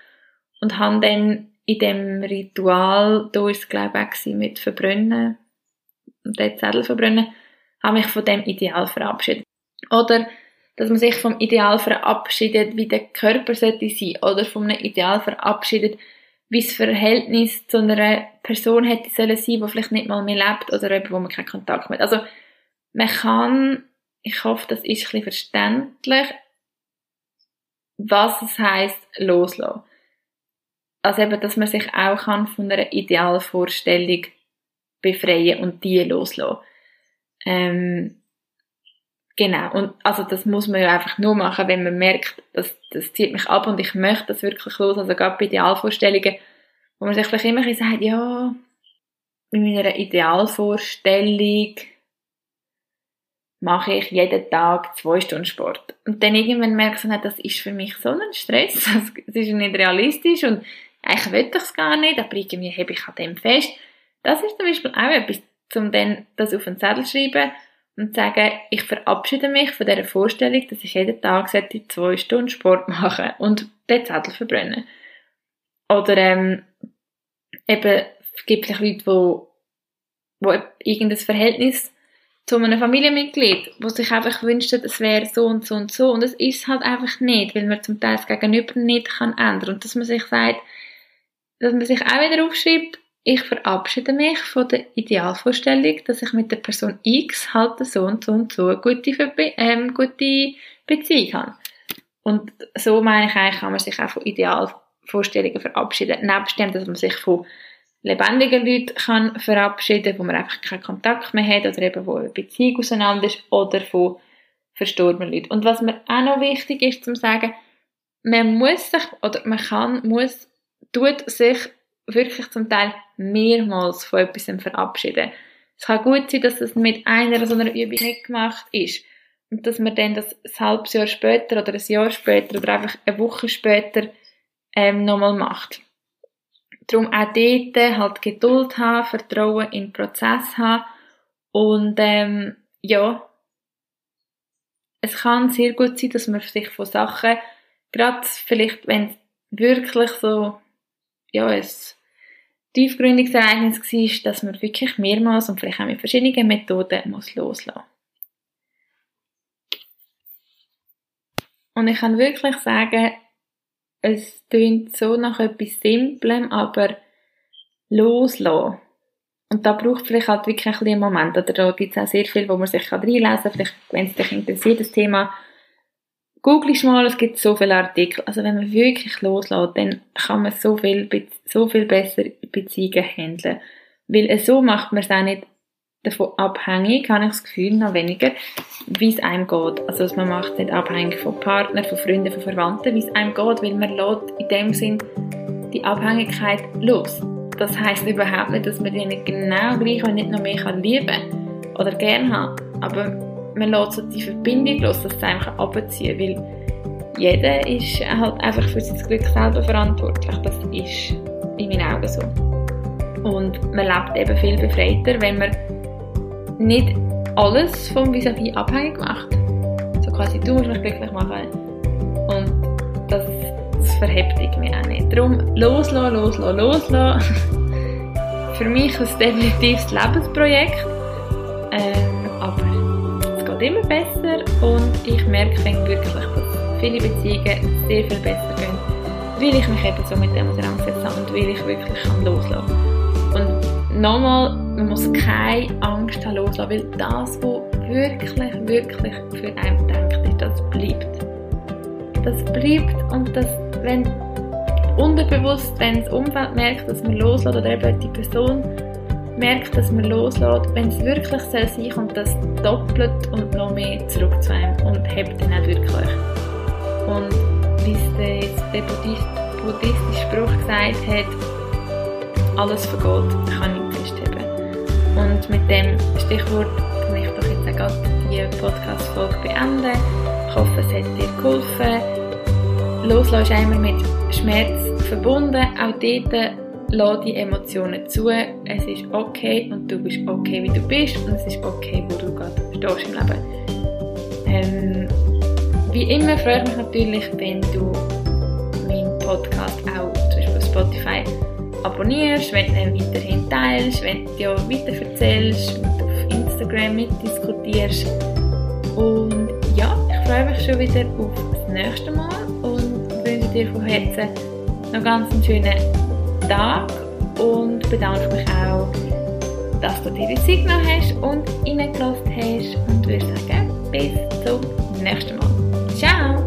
und 0.61 0.77
habe 0.77 0.99
dann 0.99 1.51
in 1.65 1.79
dem 1.79 2.23
Ritual, 2.23 3.29
da 3.31 3.49
ist 3.49 3.63
es 3.63 3.69
glaube 3.69 3.97
ich 3.97 4.31
auch 4.31 4.35
mit 4.35 4.59
Verbrennen, 4.59 5.37
und 6.23 6.39
den 6.39 6.57
Zettel 6.57 6.83
verbrennen, 6.83 7.27
habe 7.83 7.97
mich 7.97 8.07
von 8.07 8.25
dem 8.25 8.43
Ideal 8.43 8.87
verabschiedet. 8.87 9.43
Oder 9.91 10.27
dass 10.75 10.89
man 10.89 10.97
sich 10.97 11.15
vom 11.15 11.39
Ideal 11.39 11.79
verabschiedet, 11.79 12.75
wie 12.75 12.87
der 12.87 13.07
Körper 13.07 13.55
sollte 13.55 13.89
sein, 13.89 14.17
oder 14.21 14.45
vom 14.45 14.69
Ideal 14.69 15.21
verabschiedet, 15.21 15.99
wie 16.49 16.61
das 16.61 16.73
Verhältnis 16.73 17.67
zu 17.67 17.77
einer 17.77 18.27
Person 18.43 18.83
hätte 18.83 19.09
sollen 19.09 19.37
sein, 19.37 19.61
die 19.61 19.67
vielleicht 19.67 19.91
nicht 19.91 20.07
mal 20.07 20.23
mehr 20.23 20.35
lebt, 20.35 20.71
oder 20.71 20.91
eben, 20.91 21.09
wo 21.11 21.19
man 21.19 21.31
keinen 21.31 21.47
Kontakt 21.47 21.89
hat. 21.89 22.01
Also, 22.01 22.19
man 22.93 23.07
kann, 23.07 23.83
ich 24.21 24.43
hoffe, 24.43 24.65
das 24.69 24.79
ist 24.79 24.87
ein 24.87 25.21
bisschen 25.21 25.23
verständlich, 25.23 26.27
was 27.97 28.41
es 28.41 28.59
heisst, 28.59 28.99
loslassen. 29.17 29.83
Also 31.01 31.21
eben, 31.21 31.39
dass 31.39 31.55
man 31.55 31.67
sich 31.67 31.93
auch 31.93 32.17
kann 32.17 32.47
von 32.47 32.71
einer 32.71 32.91
Idealvorstellung 32.91 34.25
befreien 35.01 35.59
und 35.59 35.83
die 35.83 36.03
loslassen. 36.03 36.57
Ähm, 37.45 38.21
Genau. 39.37 39.71
Und 39.73 39.93
also 40.03 40.23
das 40.23 40.45
muss 40.45 40.67
man 40.67 40.81
ja 40.81 40.93
einfach 40.93 41.17
nur 41.17 41.35
machen, 41.35 41.67
wenn 41.67 41.83
man 41.83 41.97
merkt, 41.97 42.41
dass 42.53 42.73
das 42.91 43.11
zieht 43.13 43.33
mich 43.33 43.47
ab 43.47 43.67
und 43.67 43.79
ich 43.79 43.93
möchte 43.93 44.27
das 44.27 44.41
wirklich 44.41 44.77
los. 44.79 44.97
Also 44.97 45.13
gerade 45.13 45.37
bei 45.37 45.45
Idealvorstellungen, 45.45 46.35
wo 46.99 47.05
man 47.05 47.15
sich 47.15 47.27
vielleicht 47.27 47.45
immer 47.45 47.61
sagt, 47.73 48.01
ja, 48.01 48.55
in 49.51 49.63
meiner 49.63 49.95
Idealvorstellung 49.95 51.75
mache 53.59 53.93
ich 53.93 54.11
jeden 54.11 54.49
Tag 54.49 54.95
zwei 54.97 55.19
Stunden 55.19 55.45
Sport. 55.45 55.95
Und 56.05 56.21
dann 56.23 56.35
irgendwann 56.35 56.75
merkst 56.75 57.03
du, 57.03 57.19
das 57.21 57.39
ist 57.39 57.59
für 57.59 57.71
mich 57.71 57.97
so 57.97 58.09
ein 58.09 58.19
Stress, 58.31 58.73
das 59.25 59.35
ist 59.35 59.51
nicht 59.51 59.75
realistisch 59.75 60.43
und 60.43 60.63
eigentlich 61.01 61.31
will 61.31 61.49
ich 61.49 61.55
es 61.55 61.73
gar 61.73 61.97
nicht, 61.97 62.19
aber 62.19 62.35
irgendwie 62.35 62.69
hebe 62.69 62.93
ich 62.93 63.07
an 63.07 63.15
dem 63.15 63.37
fest. 63.37 63.71
Das 64.23 64.41
ist 64.43 64.57
zum 64.57 64.65
Beispiel 64.65 64.91
auch 64.91 65.11
etwas, 65.11 65.41
um 65.75 65.91
dann 65.91 66.25
das 66.35 66.53
auf 66.53 66.65
einen 66.67 66.79
Zettel 66.79 67.03
zu 67.03 67.11
schreiben 67.11 67.51
und 67.97 68.15
sagen, 68.15 68.51
ich 68.71 68.83
verabschiede 68.83 69.47
mich 69.47 69.71
von 69.71 69.87
dieser 69.87 70.03
Vorstellung, 70.03 70.67
dass 70.67 70.83
ich 70.83 70.93
jeden 70.93 71.21
Tag 71.21 71.49
zwei 71.49 72.17
Stunden 72.17 72.49
Sport 72.49 72.87
machen 72.89 73.31
und 73.39 73.67
den 73.89 74.05
Zettel 74.05 74.33
verbrennen. 74.33 74.85
Oder 75.89 76.17
ähm, 76.17 76.63
eben 77.67 78.05
gibt 78.45 78.69
es 78.69 78.79
Leute, 78.79 79.05
wo, 79.05 79.51
wo 80.39 80.53
irgendein 80.83 81.17
Verhältnis 81.17 81.93
zu 82.47 82.57
einem 82.57 82.79
Familienmitglied, 82.79 83.71
wo 83.79 83.89
sich 83.89 84.11
einfach 84.11 84.43
wünscht, 84.43 84.71
es 84.73 84.99
wäre 84.99 85.25
so 85.25 85.45
und 85.45 85.65
so 85.65 85.75
und 85.75 85.91
so 85.91 86.11
und 86.11 86.23
es 86.23 86.33
ist 86.33 86.67
halt 86.67 86.83
einfach 86.83 87.19
nicht, 87.19 87.55
weil 87.55 87.65
man 87.65 87.81
zum 87.81 87.99
Teil 87.99 88.17
das 88.17 88.27
Gegenüber 88.27 88.79
nicht 88.79 89.09
kann 89.09 89.37
ändern 89.37 89.75
und 89.75 89.83
dass 89.83 89.95
man 89.95 90.05
sich 90.05 90.23
sagt, 90.25 90.59
dass 91.59 91.73
man 91.73 91.85
sich 91.85 92.01
auch 92.01 92.21
wieder 92.21 92.45
aufschreibt, 92.45 92.99
ich 93.27 93.41
verabschiede 93.41 94.13
mich 94.13 94.37
von 94.37 94.67
der 94.67 94.85
Idealvorstellung, 94.95 95.99
dass 96.05 96.21
ich 96.21 96.31
mit 96.33 96.51
der 96.51 96.57
Person 96.57 96.99
X 97.01 97.55
halt 97.55 97.83
so 97.83 98.03
und 98.03 98.23
so 98.23 98.31
und 98.31 98.53
so 98.53 98.67
eine 98.67 98.77
gute, 98.77 99.15
Verbe 99.15 99.51
ähm, 99.57 99.95
gute 99.95 100.53
Beziehung 100.85 101.33
habe. 101.33 101.55
Und 102.21 102.53
so 102.77 103.01
meine 103.01 103.25
ich 103.25 103.35
eigentlich, 103.35 103.59
kann 103.59 103.71
man 103.71 103.79
sich 103.79 103.99
auch 103.99 104.11
von 104.11 104.23
Idealvorstellungen 104.23 105.59
verabschieden. 105.59 106.23
Nebst 106.23 106.59
dem, 106.59 106.71
dass 106.71 106.85
man 106.85 106.95
sich 106.95 107.15
von 107.15 107.47
lebendigen 108.03 108.63
Leuten 108.63 108.93
kann 108.93 109.39
verabschieden, 109.39 110.19
wo 110.19 110.23
man 110.23 110.35
einfach 110.35 110.61
keinen 110.61 110.83
Kontakt 110.83 111.33
mehr 111.33 111.47
hat 111.47 111.65
oder 111.65 111.81
eben 111.81 112.05
wo 112.05 112.17
eine 112.17 112.29
Beziehung 112.29 112.77
auseinander 112.77 113.25
ist 113.25 113.41
oder 113.49 113.81
von 113.81 114.17
verstorbenen 114.75 115.33
Leuten. 115.33 115.51
Und 115.51 115.65
was 115.65 115.81
mir 115.81 115.99
auch 116.07 116.21
noch 116.21 116.41
wichtig 116.41 116.83
ist 116.83 117.03
zu 117.03 117.15
sagen, 117.15 117.55
man 118.21 118.53
muss 118.53 118.91
sich 118.91 119.03
oder 119.23 119.41
man 119.45 119.57
kann, 119.57 120.07
muss, 120.07 120.47
tut 120.91 121.27
sich 121.27 121.57
wirklich 122.07 122.49
zum 122.51 122.69
Teil 122.69 122.93
mehrmals 123.17 124.05
von 124.05 124.19
etwas 124.19 124.45
verabschieden. 124.61 125.31
Es 125.77 125.85
kann 125.85 126.03
gut 126.03 126.31
sein, 126.31 126.41
dass 126.41 126.59
das 126.59 126.75
mit 126.75 127.05
einer 127.05 127.45
so 127.45 127.55
einer 127.55 127.73
Übung 127.73 127.99
nicht 127.99 128.25
gemacht 128.25 128.65
ist. 128.71 129.03
Und 129.51 129.67
dass 129.67 129.79
man 129.79 129.95
dann 129.95 130.15
das 130.15 130.35
ein 130.43 130.59
halbes 130.59 130.93
Jahr 130.93 131.07
später 131.07 131.61
oder 131.61 131.73
ein 131.73 131.83
Jahr 131.87 132.11
später 132.11 132.57
oder 132.57 132.73
einfach 132.73 132.97
eine 133.05 133.19
Woche 133.19 133.47
später 133.49 134.09
ähm, 134.75 135.05
nochmal 135.05 135.33
macht. 135.33 135.81
Darum 136.87 137.11
auch 137.13 137.33
dort 137.33 137.97
halt 137.97 138.21
Geduld 138.21 138.77
haben, 138.77 139.07
Vertrauen 139.07 139.71
in 139.71 139.85
den 139.85 139.93
Prozess 139.93 140.57
haben 140.57 140.83
und 141.51 141.95
ähm, 141.99 142.57
ja, 142.81 143.27
es 145.01 145.15
kann 145.17 145.49
sehr 145.51 145.73
gut 145.73 145.97
sein, 145.97 146.09
dass 146.09 146.27
man 146.27 146.41
sich 146.41 146.69
von 146.69 146.85
Sachen, 146.85 147.37
gerade 147.91 148.27
vielleicht 148.27 148.87
wenn 148.87 149.09
es 149.09 149.17
wirklich 149.51 150.11
so, 150.11 150.59
ja, 151.35 151.53
es 151.53 151.97
tiefgründiges 152.73 153.33
Ereignis 153.33 153.79
war, 153.79 154.31
dass 154.31 154.43
man 154.43 154.61
wirklich 154.61 154.97
mehrmals 154.97 155.49
und 155.49 155.59
vielleicht 155.59 155.79
auch 155.79 155.85
mit 155.85 155.99
verschiedenen 155.99 156.47
Methoden 156.47 157.09
muss 157.11 157.35
loslassen 157.35 157.83
Und 161.73 161.89
ich 161.89 161.99
kann 161.99 162.17
wirklich 162.17 162.55
sagen, 162.57 163.11
es 164.01 164.43
klingt 164.49 164.95
so 164.95 165.17
nach 165.17 165.39
etwas 165.39 165.79
Simplem, 165.81 166.51
aber 166.51 166.97
loslassen. 167.89 168.79
Und 169.51 169.65
da 169.65 169.73
braucht 169.73 170.07
vielleicht 170.07 170.27
halt 170.27 170.47
wirklich 170.47 170.67
ein 170.67 170.87
einen 170.87 170.99
Moment. 170.99 171.37
Oder 171.37 171.53
da 171.53 171.71
gibt 171.71 171.95
es 171.95 172.01
auch 172.01 172.07
sehr 172.07 172.25
viel, 172.25 172.47
wo 172.47 172.57
man 172.57 172.67
sich 172.67 172.91
reinlesen 172.91 173.21
kann. 173.21 173.51
Vielleicht, 173.51 173.75
wenn 173.91 174.07
es 174.07 174.15
dich 174.15 174.31
interessiert, 174.31 174.79
das 174.79 174.91
Thema, 174.91 175.33
googelst 176.45 176.83
mal, 176.83 177.07
es 177.07 177.17
gibt 177.17 177.39
so 177.39 177.55
viele 177.55 177.75
Artikel. 177.75 178.23
Also 178.27 178.43
wenn 178.43 178.53
man 178.53 178.71
wirklich 178.71 179.19
loslässt, 179.21 179.75
dann 179.75 180.01
kann 180.13 180.43
man 180.43 180.51
so 180.51 180.77
viel, 180.77 181.09
so 181.45 181.67
viel 181.67 181.85
besser 181.85 182.25
Beziehungen 182.51 183.03
handeln. 183.03 183.59
Weil 184.07 184.37
so 184.37 184.61
macht 184.61 184.91
man 184.91 185.01
es 185.01 185.09
auch 185.09 185.23
nicht 185.23 185.47
davon 186.03 186.33
abhängig, 186.37 187.09
habe 187.09 187.23
ich 187.23 187.31
das 187.31 187.43
Gefühl, 187.43 187.71
noch 187.71 187.95
weniger, 187.95 188.29
wie 188.85 189.09
es 189.09 189.23
einem 189.23 189.47
geht. 189.47 189.89
Also 189.89 190.15
man 190.15 190.29
macht 190.29 190.51
es 190.51 190.59
nicht 190.59 190.71
abhängig 190.71 191.17
von 191.17 191.39
Partnern, 191.39 191.83
von 191.83 191.97
Freunden, 191.97 192.31
von 192.31 192.43
Verwandten, 192.43 192.93
wie 192.93 192.99
es 192.99 193.15
einem 193.15 193.33
geht, 193.33 193.63
weil 193.63 193.73
man 193.73 193.95
lässt 193.95 194.39
in 194.39 194.47
dem 194.47 194.73
Sinn 194.75 194.97
die 195.73 195.83
Abhängigkeit 195.83 196.61
los. 196.79 197.23
Das 197.57 197.75
heisst 197.79 198.05
überhaupt 198.05 198.51
nicht, 198.51 198.67
dass 198.67 198.79
man 198.79 198.93
die 198.93 199.03
nicht 199.03 199.25
genau 199.25 199.79
gleich 199.79 200.03
und 200.03 200.13
nicht 200.13 200.29
noch 200.29 200.43
mehr 200.43 200.75
lieben 200.75 201.07
kann 201.07 201.75
oder 201.79 201.91
gerne 201.95 202.31
haben. 202.31 202.55
Aber 202.81 203.24
man 203.55 203.69
lässt 203.69 203.93
so 203.93 204.01
die 204.01 204.21
Verbindung 204.21 204.79
los, 204.79 205.01
dass 205.01 205.13
es 205.13 205.23
einfach 205.23 205.57
abziehen 205.57 206.19
weil 206.19 206.65
jeder 207.17 207.65
ist 207.65 208.01
halt 208.01 208.41
einfach 208.43 208.67
für 208.69 208.81
sein 208.81 208.97
Glück 209.07 209.23
selber 209.27 209.63
verantwortlich. 209.63 210.37
Das 210.43 210.55
ist 210.71 211.11
in 211.57 211.69
meinen 211.69 211.81
Augen 211.81 212.07
so. 212.07 212.21
Und 213.23 213.73
man 213.73 213.85
lebt 213.87 214.17
eben 214.17 214.37
viel 214.37 214.57
befreiter, 214.57 215.21
wenn 215.21 215.37
man 215.37 215.51
nicht 216.57 216.95
alles 217.35 217.89
vom 217.89 218.13
vis 218.13 218.27
à 218.27 218.55
abhängig 218.55 218.99
macht. 218.99 219.31
So 220.03 220.11
quasi, 220.11 220.39
du 220.39 220.55
musst 220.55 220.67
mich 220.67 220.81
glücklich 220.81 221.11
machen. 221.11 221.47
Und 222.27 222.51
das, 223.09 223.25
das 223.77 223.95
verhebt 223.95 224.39
irgendwie 224.39 224.73
auch 224.73 224.87
nicht. 224.87 225.11
Darum 225.11 225.39
loslassen, 225.55 226.15
loslassen, 226.15 226.57
loslassen. 226.57 227.35
Für 228.57 228.65
mich 228.65 228.91
ist 228.91 229.01
es 229.01 229.17
definitiv 229.17 229.81
das 229.83 229.91
Lebensprojekt. 229.91 230.94
Geht 233.59 233.69
immer 233.69 233.81
besser 233.81 234.43
und 234.61 234.91
ich 235.05 235.25
merke 235.27 235.63
wirklich, 235.63 235.99
dass 235.99 236.79
viele 236.81 236.97
Beziehungen 236.97 237.87
sehr 237.87 238.03
viel 238.03 238.19
besser 238.19 238.55
gehen, 238.57 238.77
weil 239.39 239.59
ich 239.59 239.67
mich 239.67 239.85
eben 239.85 240.05
so 240.09 240.15
mit 240.17 240.35
dem 240.35 240.49
auseinandersetze 240.49 241.21
und 241.21 241.33
weil 241.33 241.49
ich 241.49 241.65
wirklich 241.65 242.03
kann 242.03 242.25
loslassen 242.25 242.67
kann. 243.31 243.61
Und 243.61 244.01
nochmal, 244.01 244.55
man 244.55 244.89
muss 244.89 245.09
keine 245.13 245.67
Angst 245.81 246.25
haben 246.25 246.35
loslassen, 246.35 246.69
weil 246.69 246.83
das, 246.97 247.39
was 247.41 247.89
wirklich, 247.89 248.35
wirklich 248.37 249.13
für 249.31 249.57
einen 249.57 249.87
denkt, 249.87 250.27
ist, 250.27 250.41
das 250.41 250.69
bleibt. 250.71 251.25
Das 252.25 252.43
bleibt 252.45 253.13
und 253.13 253.33
das, 253.35 253.47
wenn 253.83 254.05
unterbewusst, 254.97 255.73
wenn 255.79 256.03
das 256.03 256.11
Umfeld 256.11 256.55
merkt, 256.55 256.89
dass 256.89 257.01
man 257.03 257.13
loslässt 257.13 257.57
oder 257.57 257.65
eben 257.69 257.99
die 257.99 258.07
Person 258.09 258.63
merkt, 259.37 259.75
dass 259.75 259.91
man 259.91 260.05
loslässt, 260.05 260.73
wenn 260.73 260.87
es 260.87 260.99
wirklich 260.99 261.41
soll 261.41 261.67
sein 261.67 261.89
kommt 261.89 262.15
das 262.15 262.35
doppelt 262.63 263.27
und 263.31 263.53
noch 263.53 263.73
mehr 263.73 264.07
zurück 264.07 264.41
zu 264.41 264.53
einem 264.53 264.75
und 264.85 265.03
hebt 265.03 265.41
dann 265.41 265.53
auch 265.53 265.67
wirklich. 265.67 266.09
Und 267.07 267.33
wie 267.85 267.93
es 267.93 268.61
der 268.73 268.81
buddhistische 268.81 270.21
Spruch 270.21 270.57
gesagt 270.59 271.07
hat, 271.07 272.57
alles 272.57 272.85
vergeht, 272.85 273.31
kann 273.59 273.89
ich 273.89 273.97
festheben. 273.97 274.43
Und 275.15 275.49
mit 275.49 275.69
dem 275.69 275.97
Stichwort 276.19 276.67
kann 277.07 277.15
ich 277.17 277.29
doch 277.29 277.47
jetzt 277.47 277.67
auch 277.67 277.75
gerade 277.77 277.93
die 278.29 278.57
Podcast-Folge 278.57 279.35
beenden. 279.43 279.99
Ich 280.49 280.55
hoffe, 280.55 280.79
es 280.79 280.93
hat 280.93 281.05
dir 281.17 281.29
geholfen. 281.37 283.09
Loslassen 283.09 283.71
ist 283.71 283.79
mit 283.79 284.35
Schmerz 284.35 285.03
verbunden. 285.03 285.55
Auch 285.55 285.93
dort 285.99 286.64
lass 286.95 287.25
die 287.25 287.35
Emotionen 287.35 288.07
zu. 288.07 288.29
Es 288.29 288.85
ist 288.85 289.05
okay 289.11 289.69
und 289.71 289.91
du 289.91 289.97
bist 289.97 290.19
okay, 290.27 290.63
wie 290.63 290.69
du 290.69 290.81
bist. 290.87 291.17
Und 291.25 291.35
es 291.35 291.45
ist 291.47 291.63
okay, 291.63 292.03
wo 292.07 292.17
du 292.17 292.33
gerade 292.33 292.53
stehst 292.73 293.07
im 293.07 293.13
Leben. 293.13 293.39
Ähm, 294.47 295.07
wie 295.91 296.03
immer 296.03 296.37
freue 296.37 296.63
ich 296.63 296.69
mich 296.69 296.77
natürlich, 296.77 297.29
wenn 297.37 297.61
du 297.73 297.91
meinen 298.87 299.19
Podcast 299.19 299.79
auch 299.89 300.13
zum 300.13 300.39
Beispiel 300.39 300.57
auf 300.57 300.65
Spotify 300.65 301.23
abonnierst, 301.83 302.53
wenn 302.53 302.73
du 302.73 302.81
ihn 302.81 302.99
weiterhin 302.99 303.49
teilst, 303.49 304.01
wenn 304.03 304.25
du 304.25 304.31
ja 304.37 304.55
weiter 304.69 304.93
erzählst, 304.93 305.81
wenn 305.81 305.97
du 305.97 306.05
auf 306.05 306.31
Instagram 306.31 306.95
mitdiskutierst. 306.95 308.07
Und 308.95 309.49
ja, 309.75 309.95
ich 310.09 310.27
freue 310.27 310.45
mich 310.49 310.65
schon 310.65 310.79
wieder 310.79 311.05
auf 311.19 311.31
das 311.51 311.73
nächste 311.73 312.11
Mal 312.11 312.45
und 312.61 313.09
wünsche 313.25 313.49
dir 313.49 313.69
von 313.71 313.85
Herzen 313.85 314.29
noch 314.93 315.03
ganz 315.03 315.31
einen 315.33 315.43
schönen 315.43 316.04
Tag 316.47 316.91
und 317.39 317.89
bedanke 317.89 318.27
mich 318.35 318.47
auch, 318.49 318.87
dass 319.81 320.01
du 320.03 320.09
dir 320.11 320.27
die 320.27 320.35
Zeit 320.35 320.63
genommen 320.63 320.85
hast 320.87 321.11
und 321.13 321.49
reingelassen 321.65 322.35
hast 322.35 322.77
und 322.87 323.07
würde 323.07 323.25
sagen, 323.47 323.71
bis 323.91 324.13
zum 324.43 324.61
nächsten 325.03 325.37
Mal. 325.37 326.44